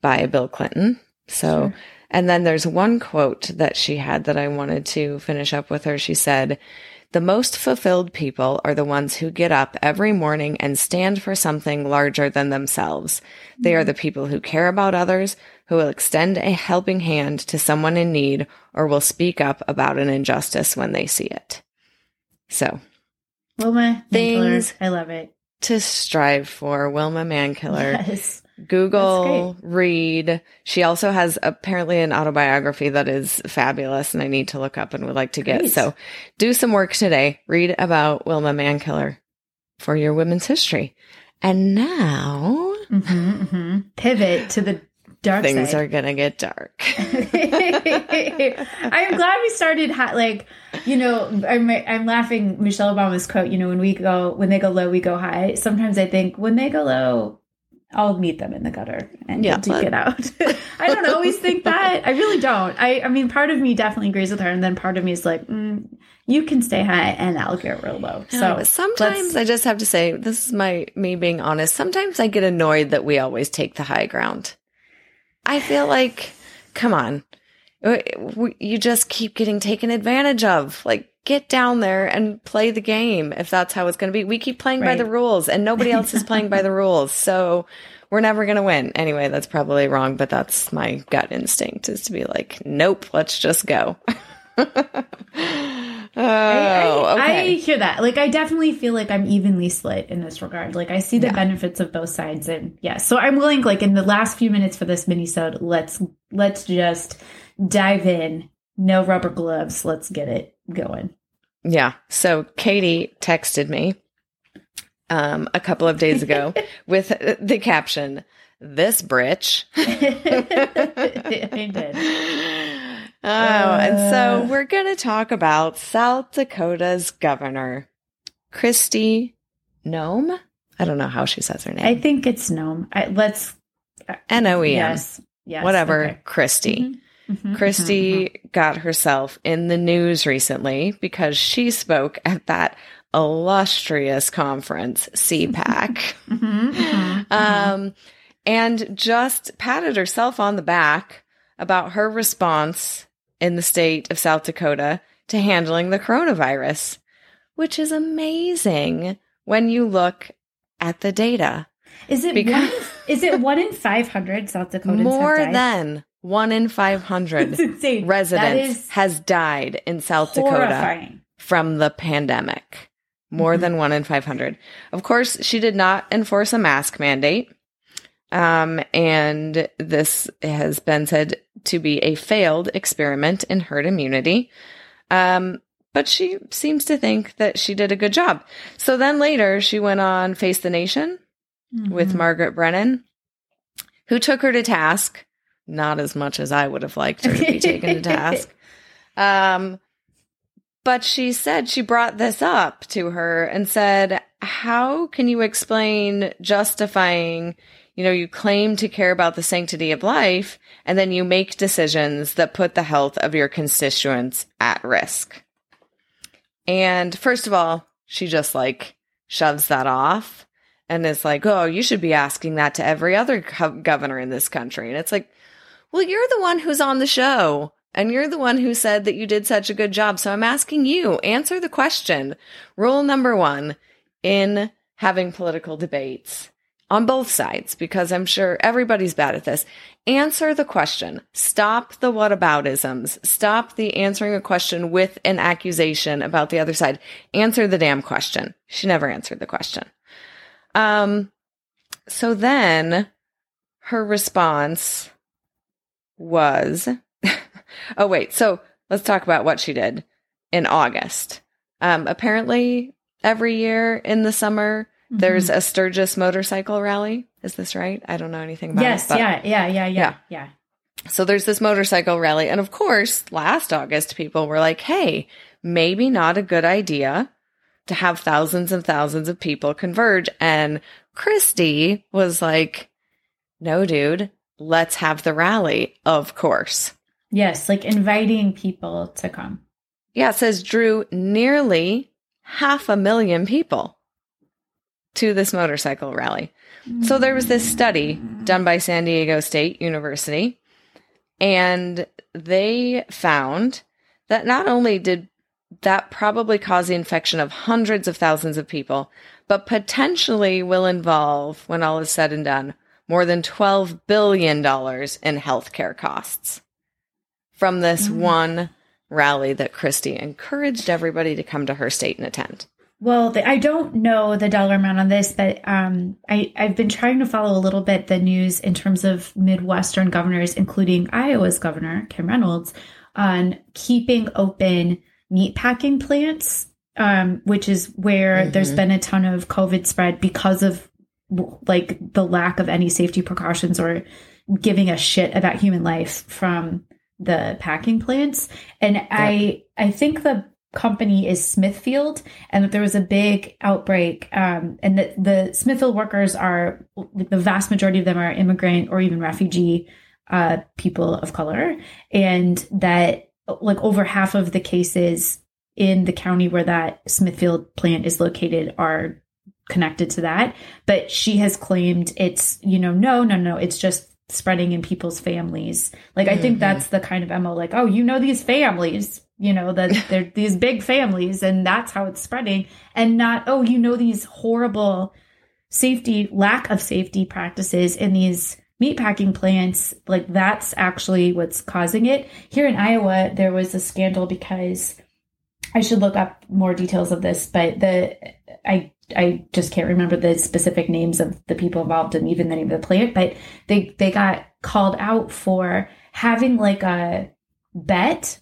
by 0.00 0.26
Bill 0.26 0.48
Clinton. 0.48 1.00
So, 1.26 1.70
Sure. 1.70 1.74
and 2.10 2.28
then 2.28 2.44
there's 2.44 2.66
one 2.66 3.00
quote 3.00 3.48
that 3.54 3.76
she 3.76 3.96
had 3.96 4.24
that 4.24 4.36
I 4.36 4.48
wanted 4.48 4.86
to 4.86 5.18
finish 5.20 5.52
up 5.52 5.70
with 5.70 5.84
her. 5.84 5.98
She 5.98 6.14
said, 6.14 6.58
the 7.14 7.20
most 7.20 7.56
fulfilled 7.56 8.12
people 8.12 8.60
are 8.64 8.74
the 8.74 8.84
ones 8.84 9.14
who 9.14 9.30
get 9.30 9.52
up 9.52 9.76
every 9.80 10.12
morning 10.12 10.56
and 10.56 10.76
stand 10.76 11.22
for 11.22 11.36
something 11.36 11.88
larger 11.88 12.28
than 12.28 12.50
themselves. 12.50 13.22
They 13.56 13.76
are 13.76 13.82
mm-hmm. 13.82 13.86
the 13.86 13.94
people 13.94 14.26
who 14.26 14.40
care 14.40 14.66
about 14.66 14.96
others, 14.96 15.36
who 15.68 15.76
will 15.76 15.88
extend 15.88 16.36
a 16.38 16.50
helping 16.52 17.00
hand 17.00 17.40
to 17.40 17.58
someone 17.58 17.96
in 17.96 18.12
need, 18.12 18.46
or 18.74 18.86
will 18.86 19.00
speak 19.00 19.40
up 19.40 19.62
about 19.68 19.98
an 19.98 20.08
injustice 20.08 20.76
when 20.76 20.92
they 20.92 21.06
see 21.06 21.24
it. 21.24 21.62
So, 22.50 22.80
Wilma 23.58 24.04
Things- 24.12 24.72
Mankiller, 24.72 24.74
I 24.80 24.88
love 24.88 25.10
it. 25.10 25.32
to 25.62 25.80
strive 25.80 26.48
for 26.48 26.90
Wilma 26.90 27.24
Mankiller. 27.24 28.06
Yes. 28.06 28.42
Google, 28.68 29.56
read. 29.62 30.40
She 30.62 30.84
also 30.84 31.10
has 31.10 31.38
apparently 31.42 32.00
an 32.00 32.12
autobiography 32.12 32.88
that 32.90 33.08
is 33.08 33.42
fabulous 33.48 34.14
and 34.14 34.22
I 34.22 34.28
need 34.28 34.48
to 34.48 34.60
look 34.60 34.78
up 34.78 34.94
and 34.94 35.06
would 35.06 35.16
like 35.16 35.32
to 35.32 35.42
get. 35.42 35.58
Great. 35.60 35.72
So 35.72 35.92
do 36.38 36.52
some 36.52 36.70
work 36.70 36.92
today. 36.92 37.40
Read 37.48 37.74
about 37.80 38.26
Wilma 38.26 38.52
Mankiller 38.52 39.16
for 39.80 39.96
your 39.96 40.14
women's 40.14 40.46
history. 40.46 40.94
And 41.42 41.74
now 41.74 42.74
hmm 42.88 42.98
hmm 43.00 43.78
Pivot 43.96 44.50
to 44.50 44.60
the 44.60 44.80
dark 45.24 45.42
things 45.42 45.70
side. 45.70 45.80
are 45.80 45.86
going 45.88 46.04
to 46.04 46.14
get 46.14 46.38
dark. 46.38 46.80
I'm 46.98 49.16
glad 49.16 49.40
we 49.42 49.50
started 49.50 49.90
like 49.90 50.46
you 50.84 50.96
know 50.96 51.42
I'm 51.48 51.70
I'm 51.70 52.06
laughing 52.06 52.62
Michelle 52.62 52.94
Obama's 52.94 53.26
quote 53.26 53.50
you 53.50 53.58
know 53.58 53.68
when 53.68 53.78
we 53.78 53.94
go 53.94 54.34
when 54.34 54.50
they 54.50 54.58
go 54.58 54.70
low 54.70 54.90
we 54.90 55.00
go 55.00 55.18
high 55.18 55.54
sometimes 55.54 55.98
I 55.98 56.06
think 56.06 56.38
when 56.38 56.56
they 56.56 56.70
go 56.70 56.84
low 56.84 57.40
I'll 57.92 58.18
meet 58.18 58.38
them 58.38 58.52
in 58.52 58.64
the 58.64 58.70
gutter 58.70 59.08
and 59.28 59.44
Yeah, 59.44 59.58
duke 59.58 59.84
it 59.84 59.94
out. 59.94 60.30
I 60.80 60.88
don't 60.88 61.08
always 61.08 61.38
think 61.38 61.62
that. 61.62 62.02
I 62.04 62.10
really 62.10 62.40
don't. 62.40 62.80
I 62.80 63.00
I 63.00 63.08
mean 63.08 63.28
part 63.28 63.50
of 63.50 63.58
me 63.58 63.74
definitely 63.74 64.10
agrees 64.10 64.30
with 64.30 64.40
her 64.40 64.50
and 64.50 64.62
then 64.62 64.76
part 64.76 64.98
of 64.98 65.04
me 65.04 65.12
is 65.12 65.24
like 65.24 65.46
mm, 65.46 65.86
you 66.26 66.44
can 66.44 66.62
stay 66.62 66.82
high 66.82 67.10
and 67.10 67.38
I'll 67.38 67.56
get 67.56 67.82
real 67.82 67.98
low. 67.98 68.24
So 68.28 68.62
sometimes 68.64 69.36
I 69.36 69.44
just 69.44 69.64
have 69.64 69.78
to 69.78 69.86
say, 69.86 70.12
this 70.12 70.46
is 70.46 70.52
my 70.52 70.86
me 70.94 71.16
being 71.16 71.40
honest. 71.40 71.74
Sometimes 71.74 72.18
I 72.18 72.28
get 72.28 72.42
annoyed 72.42 72.90
that 72.90 73.04
we 73.04 73.18
always 73.18 73.50
take 73.50 73.74
the 73.74 73.82
high 73.82 74.06
ground. 74.06 74.56
I 75.46 75.60
feel 75.60 75.86
like, 75.86 76.32
come 76.74 76.94
on, 76.94 77.24
you 78.58 78.78
just 78.78 79.08
keep 79.08 79.34
getting 79.34 79.60
taken 79.60 79.90
advantage 79.90 80.44
of. 80.44 80.84
Like, 80.84 81.10
get 81.24 81.48
down 81.48 81.80
there 81.80 82.06
and 82.06 82.42
play 82.44 82.70
the 82.70 82.80
game 82.80 83.32
if 83.32 83.50
that's 83.50 83.72
how 83.72 83.86
it's 83.86 83.96
going 83.96 84.12
to 84.12 84.12
be. 84.12 84.24
We 84.24 84.38
keep 84.38 84.58
playing 84.58 84.80
by 84.80 84.94
the 84.94 85.04
rules, 85.04 85.48
and 85.48 85.64
nobody 85.64 85.90
else 85.90 86.14
is 86.14 86.22
playing 86.22 86.48
by 86.48 86.62
the 86.62 86.70
rules, 86.72 87.12
so 87.12 87.66
we're 88.10 88.20
never 88.20 88.44
going 88.44 88.56
to 88.56 88.62
win. 88.62 88.92
Anyway, 88.94 89.28
that's 89.28 89.46
probably 89.46 89.88
wrong, 89.88 90.16
but 90.16 90.30
that's 90.30 90.72
my 90.72 91.02
gut 91.10 91.32
instinct 91.32 91.88
is 91.88 92.02
to 92.02 92.12
be 92.12 92.24
like, 92.24 92.64
nope, 92.64 93.06
let's 93.12 93.38
just 93.38 93.66
go. 93.66 93.96
oh, 96.16 96.22
I, 97.04 97.16
I, 97.16 97.40
I 97.42 97.46
hear 97.54 97.78
that. 97.78 98.00
Like, 98.02 98.18
I 98.18 98.28
definitely 98.28 98.72
feel 98.72 98.94
like 98.94 99.10
I'm 99.10 99.26
evenly 99.26 99.68
split 99.68 100.10
in 100.10 100.20
this 100.22 100.42
regard. 100.42 100.74
Like, 100.74 100.90
I 100.90 100.98
see 101.00 101.18
the 101.18 101.26
Yeah. 101.28 101.32
benefits 101.34 101.80
of 101.80 101.92
both 101.92 102.10
sides, 102.10 102.48
and 102.48 102.78
yeah. 102.80 102.98
So 102.98 103.16
I'm 103.18 103.36
willing, 103.36 103.62
like, 103.62 103.82
in 103.82 103.94
the 103.94 104.02
last 104.02 104.38
few 104.38 104.50
minutes 104.50 104.76
for 104.76 104.84
this 104.84 105.08
mini-sode, 105.08 105.60
let's 105.60 106.00
let's 106.32 106.64
just 106.64 107.22
dive 107.66 108.06
in. 108.06 108.48
No 108.76 109.04
rubber 109.04 109.30
gloves. 109.30 109.84
Let's 109.84 110.10
get 110.10 110.28
it 110.28 110.56
going. 110.68 111.10
Yeah. 111.62 111.92
So 112.08 112.42
Katie 112.56 113.14
texted 113.20 113.68
me 113.68 113.94
um, 115.10 115.48
a 115.54 115.60
couple 115.60 115.86
of 115.86 115.98
days 115.98 116.22
ago 116.24 116.52
with 116.86 117.08
the 117.40 117.58
caption, 117.60 118.24
This 118.60 119.00
britch. 119.00 119.66
I 119.76 121.70
did. 121.72 121.94
Oh, 123.24 123.28
and 123.28 124.10
so 124.10 124.42
Uh. 124.42 124.46
we're 124.48 124.64
going 124.64 124.86
to 124.86 124.96
talk 124.96 125.32
about 125.32 125.78
South 125.78 126.32
Dakota's 126.32 127.10
governor, 127.10 127.88
Kristi 128.52 129.34
Noem. 129.86 130.38
I 130.78 130.84
don't 130.84 130.98
know 130.98 131.08
how 131.08 131.24
she 131.24 131.40
says 131.40 131.64
her 131.64 131.72
name. 131.72 131.86
I 131.86 131.94
think 131.94 132.26
it's 132.26 132.50
gnome. 132.50 132.88
I, 132.92 133.06
let's. 133.06 133.54
N 134.28 134.46
O 134.46 134.62
E 134.62 134.70
M. 134.76 134.90
Yes. 134.90 135.20
Yes. 135.46 135.64
Whatever. 135.64 136.04
okay. 136.04 136.18
Kristi. 136.24 136.78
Mhm, 136.78 137.00
mhm, 137.30 137.36
mhm, 137.52 137.56
Kristi 137.56 138.52
got 138.52 138.76
herself 138.78 139.38
in 139.44 139.68
the 139.68 139.78
news 139.78 140.26
recently 140.26 140.92
because 141.00 141.36
she 141.38 141.70
spoke 141.70 142.18
at 142.24 142.46
that 142.46 142.76
illustrious 143.14 144.28
conference, 144.28 145.08
CPAC. 145.14 146.14
mhm, 146.28 146.72
mhm, 146.72 147.26
mhm. 147.26 147.32
um, 147.32 147.94
and 148.44 148.94
just 148.94 149.56
patted 149.56 149.96
herself 149.96 150.38
on 150.38 150.56
the 150.56 150.62
back 150.62 151.24
about 151.58 151.92
her 151.92 152.10
response 152.10 153.03
in 153.40 153.56
the 153.56 153.62
state 153.62 154.10
of 154.10 154.18
South 154.18 154.44
Dakota 154.44 155.00
to 155.28 155.40
handling 155.40 155.90
the 155.90 155.98
coronavirus, 155.98 156.98
which 157.54 157.78
is 157.78 157.92
amazing 157.92 159.18
when 159.44 159.68
you 159.68 159.86
look 159.86 160.30
at 160.80 161.00
the 161.00 161.12
data. 161.12 161.66
Is 162.08 162.24
it 162.24 162.34
because- 162.34 162.70
one? 162.70 162.80
Is 163.06 163.22
it 163.22 163.40
one 163.40 163.58
in 163.58 163.72
five 163.72 164.08
hundred 164.08 164.48
South 164.48 164.70
Dakotans 164.70 165.02
More 165.02 165.36
have 165.36 165.46
died? 165.48 165.54
than 165.54 166.04
one 166.22 166.52
in 166.52 166.68
500 166.68 167.50
It's 167.52 167.60
insane. 167.60 168.02
That 168.02 168.08
residents 168.08 168.88
has 168.88 169.20
died 169.20 169.82
in 169.86 170.00
South 170.00 170.32
Dakota 170.34 171.10
from 171.38 171.76
the 171.76 171.90
pandemic. 171.90 172.90
More 173.30 173.56
Mhm. 173.56 173.60
than 173.60 173.76
one 173.76 173.92
in 173.92 174.04
500. 174.04 174.56
Of 174.92 175.02
course, 175.02 175.36
she 175.42 175.60
did 175.60 175.74
not 175.76 176.06
enforce 176.10 176.52
a 176.54 176.58
mask 176.58 176.98
mandate. 176.98 177.50
Um, 178.34 178.80
and 178.92 179.68
this 179.78 180.28
has 180.42 180.80
been 180.80 181.06
said 181.06 181.36
to 181.64 181.78
be 181.78 181.98
a 181.98 182.14
failed 182.16 182.68
experiment 182.74 183.44
in 183.44 183.60
herd 183.60 183.86
immunity. 183.86 184.50
Um, 185.10 185.62
but 185.92 186.08
she 186.08 186.38
seems 186.50 186.84
to 186.86 186.98
think 186.98 187.36
that 187.36 187.58
she 187.58 187.74
did 187.74 187.92
a 187.92 187.96
good 187.96 188.12
job. 188.12 188.42
So 188.76 188.96
then 188.96 189.20
later 189.20 189.60
she 189.60 189.78
went 189.78 190.00
on 190.00 190.34
Face 190.34 190.58
the 190.58 190.68
Nation 190.70 191.20
with 191.88 192.12
Mhm. 192.12 192.16
Margaret 192.16 192.52
Brennan, 192.56 193.04
who 194.08 194.18
took 194.18 194.42
her 194.42 194.50
to 194.52 194.62
task, 194.64 195.24
not 195.68 196.00
as 196.00 196.16
much 196.16 196.40
as 196.40 196.50
I 196.52 196.66
would 196.66 196.82
have 196.82 196.96
liked 196.96 197.24
her 197.24 197.32
to 197.36 197.46
be 197.52 197.60
taken 197.60 197.94
to 197.94 198.00
task. 198.02 198.52
Um, 199.16 199.78
but 200.82 201.04
she 201.04 201.32
said 201.32 201.68
she 201.68 201.82
brought 201.82 202.18
this 202.18 202.42
up 202.42 202.84
to 202.88 203.10
her 203.10 203.44
and 203.44 203.68
said, 203.68 204.20
How 204.42 205.06
can 205.06 205.28
you 205.28 205.40
explain 205.40 206.34
justifying, 206.40 207.54
you 207.94 208.04
know, 208.04 208.10
you 208.10 208.28
claim 208.28 208.76
to 208.76 208.88
care 208.88 209.10
about 209.10 209.34
the 209.34 209.42
sanctity 209.42 209.92
of 209.92 210.02
life 210.02 210.58
and 210.84 210.98
then 210.98 211.12
you 211.12 211.24
make 211.24 211.56
decisions 211.56 212.34
that 212.34 212.54
put 212.54 212.74
the 212.74 212.82
health 212.82 213.16
of 213.18 213.34
your 213.34 213.48
constituents 213.48 214.46
at 214.60 214.82
risk? 214.82 215.42
And 216.66 217.16
first 217.16 217.46
of 217.46 217.52
all, 217.52 217.86
she 218.06 218.26
just 218.26 218.54
like 218.54 218.96
shoves 219.26 219.68
that 219.68 219.86
off 219.86 220.46
and 220.88 221.06
is 221.06 221.24
like, 221.24 221.46
oh, 221.46 221.64
you 221.64 221.82
should 221.82 222.00
be 222.00 222.12
asking 222.12 222.56
that 222.56 222.74
to 222.74 222.84
every 222.84 223.16
other 223.16 223.40
co- 223.40 223.70
governor 223.70 224.18
in 224.18 224.30
this 224.30 224.48
country. 224.48 224.88
And 224.88 224.98
it's 224.98 225.12
like, 225.12 225.30
well, 225.92 226.02
you're 226.02 226.28
the 226.30 226.40
one 226.40 226.58
who's 226.58 226.80
on 226.80 226.98
the 226.98 227.06
show 227.06 227.72
and 227.94 228.10
you're 228.10 228.28
the 228.28 228.38
one 228.38 228.58
who 228.58 228.74
said 228.74 229.04
that 229.04 229.14
you 229.14 229.26
did 229.26 229.46
such 229.46 229.70
a 229.70 229.74
good 229.74 229.92
job. 229.92 230.18
So 230.18 230.32
I'm 230.32 230.42
asking 230.42 230.86
you, 230.86 231.18
answer 231.18 231.60
the 231.60 231.68
question. 231.68 232.34
Rule 232.76 233.02
number 233.02 233.36
one 233.36 233.76
in 234.22 234.70
having 234.96 235.32
political 235.32 235.76
debates 235.76 236.50
on 236.94 237.06
both 237.06 237.28
sides, 237.28 237.74
because 237.74 238.12
I'm 238.12 238.24
sure 238.24 238.56
everybody's 238.60 239.14
bad 239.14 239.34
at 239.34 239.44
this. 239.44 239.66
Answer 240.06 240.54
the 240.54 240.64
question. 240.64 241.22
Stop 241.32 241.94
the 241.94 242.12
whataboutisms. 242.12 243.24
Stop 243.26 243.74
the 243.74 243.96
answering 243.96 244.34
a 244.34 244.40
question 244.40 244.92
with 244.92 245.18
an 245.24 245.40
accusation 245.40 246.22
about 246.22 246.50
the 246.50 246.60
other 246.60 246.72
side. 246.72 247.00
Answer 247.32 247.66
the 247.66 247.78
damn 247.78 248.00
question. 248.00 248.54
She 248.68 248.86
never 248.86 249.10
answered 249.10 249.40
the 249.40 249.46
question. 249.46 249.84
Um, 250.76 251.32
so 252.06 252.32
then 252.32 253.08
her 253.80 254.04
response 254.04 255.10
was, 256.16 256.88
oh, 257.96 258.06
wait. 258.06 258.32
So 258.32 258.60
let's 258.88 259.02
talk 259.02 259.24
about 259.24 259.44
what 259.44 259.58
she 259.58 259.72
did 259.72 260.04
in 260.52 260.66
August. 260.66 261.40
Um, 261.80 262.06
apparently, 262.06 262.94
every 263.24 263.56
year 263.56 263.96
in 263.96 264.22
the 264.22 264.32
summer, 264.32 264.88
mm-hmm. 265.10 265.18
there's 265.18 265.50
a 265.50 265.60
Sturgis 265.60 266.16
motorcycle 266.16 266.80
rally. 266.80 267.26
Is 267.42 267.54
this 267.54 267.74
right? 267.74 268.02
I 268.06 268.16
don't 268.16 268.30
know 268.30 268.40
anything 268.40 268.70
about 268.70 268.82
yes, 268.82 269.10
it. 269.10 269.18
Yes. 269.18 269.44
Yeah. 269.44 269.66
Yeah. 269.66 269.86
Yeah. 269.86 269.86
Yeah. 269.86 270.14
Yeah. 270.28 270.48
So 271.08 271.24
there's 271.24 271.44
this 271.44 271.60
motorcycle 271.60 272.18
rally. 272.18 272.48
And 272.48 272.60
of 272.60 272.70
course, 272.70 273.24
last 273.30 273.72
August, 273.72 274.16
people 274.16 274.46
were 274.46 274.60
like, 274.60 274.80
hey, 274.80 275.28
maybe 275.62 276.10
not 276.10 276.38
a 276.38 276.42
good 276.42 276.64
idea 276.64 277.30
to 277.86 277.94
have 277.94 278.20
thousands 278.20 278.72
and 278.72 278.84
thousands 278.84 279.28
of 279.28 279.40
people 279.40 279.74
converge. 279.74 280.28
And 280.40 280.80
Kristi 281.14 282.04
was 282.12 282.40
like, 282.40 282.90
no, 283.60 283.84
dude, 283.84 284.30
let's 284.58 284.96
have 284.96 285.22
the 285.22 285.34
rally, 285.34 285.96
of 286.04 286.34
course. 286.34 286.94
Yes, 287.30 287.68
like 287.68 287.84
inviting 287.84 288.52
people 288.52 289.08
to 289.08 289.28
come. 289.28 289.60
Yeah, 290.14 290.30
it 290.30 290.36
says 290.36 290.62
drew 290.62 291.04
nearly 291.10 292.12
half 292.42 292.88
a 292.88 292.96
million 292.96 293.46
people 293.46 293.93
to 295.14 295.32
this 295.34 295.52
motorcycle 295.52 296.12
rally. 296.12 296.52
So 297.02 297.18
there 297.18 297.34
was 297.34 297.46
this 297.46 297.68
study 297.68 298.20
done 298.44 298.64
by 298.64 298.78
San 298.78 299.04
Diego 299.04 299.40
State 299.40 299.80
University, 299.80 300.58
and 301.40 302.06
they 302.34 303.04
found 303.10 303.82
that 304.28 304.46
not 304.46 304.66
only 304.68 304.98
did 304.98 305.28
that 305.80 306.10
probably 306.10 306.58
cause 306.58 306.88
the 306.88 306.94
infection 306.94 307.40
of 307.40 307.50
hundreds 307.50 308.06
of 308.06 308.16
thousands 308.16 308.58
of 308.58 308.68
people, 308.68 309.10
but 309.48 309.66
potentially 309.66 310.62
will 310.62 310.86
involve, 310.86 311.66
when 311.68 311.82
all 311.82 311.98
is 311.98 312.10
said 312.10 312.32
and 312.32 312.44
done, 312.44 312.74
more 313.08 313.24
than 313.24 313.42
$12 313.42 314.00
billion 314.06 314.58
in 314.58 314.62
healthcare 314.62 315.96
costs 315.96 316.62
from 317.52 317.80
this 317.80 318.08
mm-hmm. 318.08 318.20
one 318.20 318.70
rally 319.10 319.52
that 319.52 319.72
Kristi 319.72 320.18
encouraged 320.18 320.88
everybody 320.90 321.36
to 321.36 321.42
come 321.42 321.66
to 321.66 321.74
her 321.74 321.90
state 321.90 322.18
and 322.18 322.26
attend. 322.26 322.66
Well, 323.00 323.30
the, 323.30 323.46
I 323.46 323.58
don't 323.58 323.96
know 323.96 324.36
the 324.36 324.48
dollar 324.48 324.76
amount 324.76 324.98
on 324.98 325.08
this, 325.08 325.32
but 325.32 325.60
um, 325.68 326.16
I, 326.28 326.52
I've 326.56 326.76
been 326.76 326.88
trying 326.88 327.18
to 327.18 327.26
follow 327.26 327.58
a 327.58 327.60
little 327.60 327.82
bit 327.82 328.06
the 328.06 328.18
news 328.18 328.60
in 328.60 328.72
terms 328.72 329.04
of 329.04 329.34
Midwestern 329.36 330.10
governors, 330.10 330.54
including 330.54 331.10
Iowa's 331.12 331.58
governor, 331.58 332.06
Kim 332.08 332.28
Reynolds, 332.28 332.72
on 333.14 333.58
keeping 333.74 334.28
open 334.34 335.02
meatpacking 335.32 336.00
plants, 336.04 336.68
um, 336.96 337.42
which 337.44 337.68
is 337.68 337.92
where 337.96 338.36
mm-hmm. 338.36 338.50
there's 338.52 338.72
been 338.72 338.90
a 338.90 338.98
ton 338.98 339.24
of 339.24 339.48
COVID 339.48 339.86
spread 339.86 340.20
because 340.20 340.62
of 340.62 340.88
like 341.66 341.98
the 342.12 342.24
lack 342.24 342.60
of 342.60 342.68
any 342.68 342.88
safety 342.88 343.22
precautions 343.22 343.80
or 343.80 344.04
giving 344.60 344.90
a 344.90 344.96
shit 344.96 345.34
about 345.34 345.56
human 345.56 345.82
life 345.82 346.24
from 346.28 346.84
the 347.18 347.56
packing 347.60 348.00
plants. 348.00 348.48
And 348.80 348.96
yeah. 348.96 349.06
I 349.10 349.62
I 349.76 349.90
think 349.90 350.22
the 350.22 350.44
company 350.74 351.28
is 351.28 351.44
Smithfield, 351.44 352.22
and 352.50 352.64
that 352.64 352.72
there 352.72 352.82
was 352.82 352.94
a 352.94 353.00
big 353.00 353.56
outbreak, 353.60 354.28
um, 354.32 354.78
and 354.82 354.98
that 354.98 355.22
the 355.22 355.52
Smithfield 355.54 355.94
workers 355.94 356.34
are 356.34 356.86
the 357.14 357.38
vast 357.38 357.70
majority 357.70 357.98
of 357.98 358.04
them 358.04 358.18
are 358.18 358.32
immigrant 358.32 358.90
or 358.90 359.00
even 359.00 359.20
refugee 359.20 359.88
uh, 360.30 360.58
people 360.76 361.14
of 361.14 361.32
color, 361.32 361.76
and 362.10 362.66
that 362.70 363.30
like 363.60 363.78
over 363.78 364.04
half 364.04 364.34
of 364.34 364.52
the 364.52 364.60
cases 364.60 365.40
in 365.76 366.04
the 366.04 366.12
county 366.12 366.48
where 366.48 366.64
that 366.64 367.02
Smithfield 367.08 367.74
plant 367.76 368.06
is 368.06 368.20
located 368.20 368.74
are 368.78 369.22
connected 369.68 370.10
to 370.10 370.22
that. 370.22 370.54
But 370.86 371.10
she 371.10 371.38
has 371.38 371.56
claimed 371.56 372.12
it's, 372.16 372.58
you 372.62 372.78
know, 372.78 372.92
no, 372.92 373.24
no, 373.24 373.36
no, 373.36 373.56
it's 373.56 373.78
just 373.78 374.08
spreading 374.28 374.72
in 374.72 374.82
people's 374.82 375.20
families. 375.20 375.90
Like, 376.16 376.28
I 376.28 376.32
mm-hmm. 376.32 376.42
think 376.42 376.58
that's 376.58 376.88
the 376.88 377.00
kind 377.00 377.24
of 377.24 377.42
MO, 377.42 377.54
like, 377.54 377.74
oh, 377.74 377.86
you 377.86 378.04
know, 378.04 378.18
these 378.18 378.42
families, 378.42 379.20
you 379.44 379.52
know, 379.52 379.72
that 379.72 380.04
they're 380.08 380.32
these 380.34 380.56
big 380.56 380.82
families 380.82 381.42
and 381.42 381.66
that's 381.66 381.92
how 381.92 382.06
it's 382.06 382.20
spreading. 382.20 382.66
And 382.94 383.16
not, 383.18 383.44
oh, 383.46 383.62
you 383.62 383.78
know, 383.78 383.96
these 383.96 384.24
horrible 384.24 385.14
safety, 385.68 386.28
lack 386.32 386.70
of 386.70 386.80
safety 386.80 387.24
practices 387.26 387.96
in 387.96 388.14
these 388.14 388.56
meatpacking 388.82 389.34
plants. 389.34 389.94
Like, 390.08 390.32
that's 390.32 390.72
actually 390.76 391.32
what's 391.32 391.60
causing 391.60 392.06
it. 392.06 392.28
Here 392.48 392.66
in 392.66 392.76
Iowa, 392.76 393.32
there 393.34 393.52
was 393.52 393.74
a 393.74 393.80
scandal 393.80 394.26
because 394.26 394.96
I 395.74 395.80
should 395.80 396.00
look 396.00 396.16
up 396.16 396.44
more 396.48 396.72
details 396.72 397.12
of 397.12 397.20
this, 397.20 397.46
but 397.46 397.80
the 397.80 398.16
I 398.64 398.92
I 399.14 399.44
just 399.52 399.72
can't 399.72 399.88
remember 399.88 400.16
the 400.16 400.38
specific 400.38 400.88
names 400.88 401.20
of 401.20 401.44
the 401.46 401.54
people 401.54 401.82
involved 401.82 402.14
and 402.14 402.28
even 402.28 402.48
the 402.48 402.56
name 402.56 402.70
of 402.70 402.80
the 402.80 402.86
plant, 402.86 403.12
but 403.12 403.34
they 403.66 403.94
they 403.98 404.10
got 404.10 404.46
called 404.62 404.96
out 404.98 405.30
for 405.30 405.90
having 406.12 406.56
like 406.56 406.82
a 406.82 407.30
bet 407.74 408.40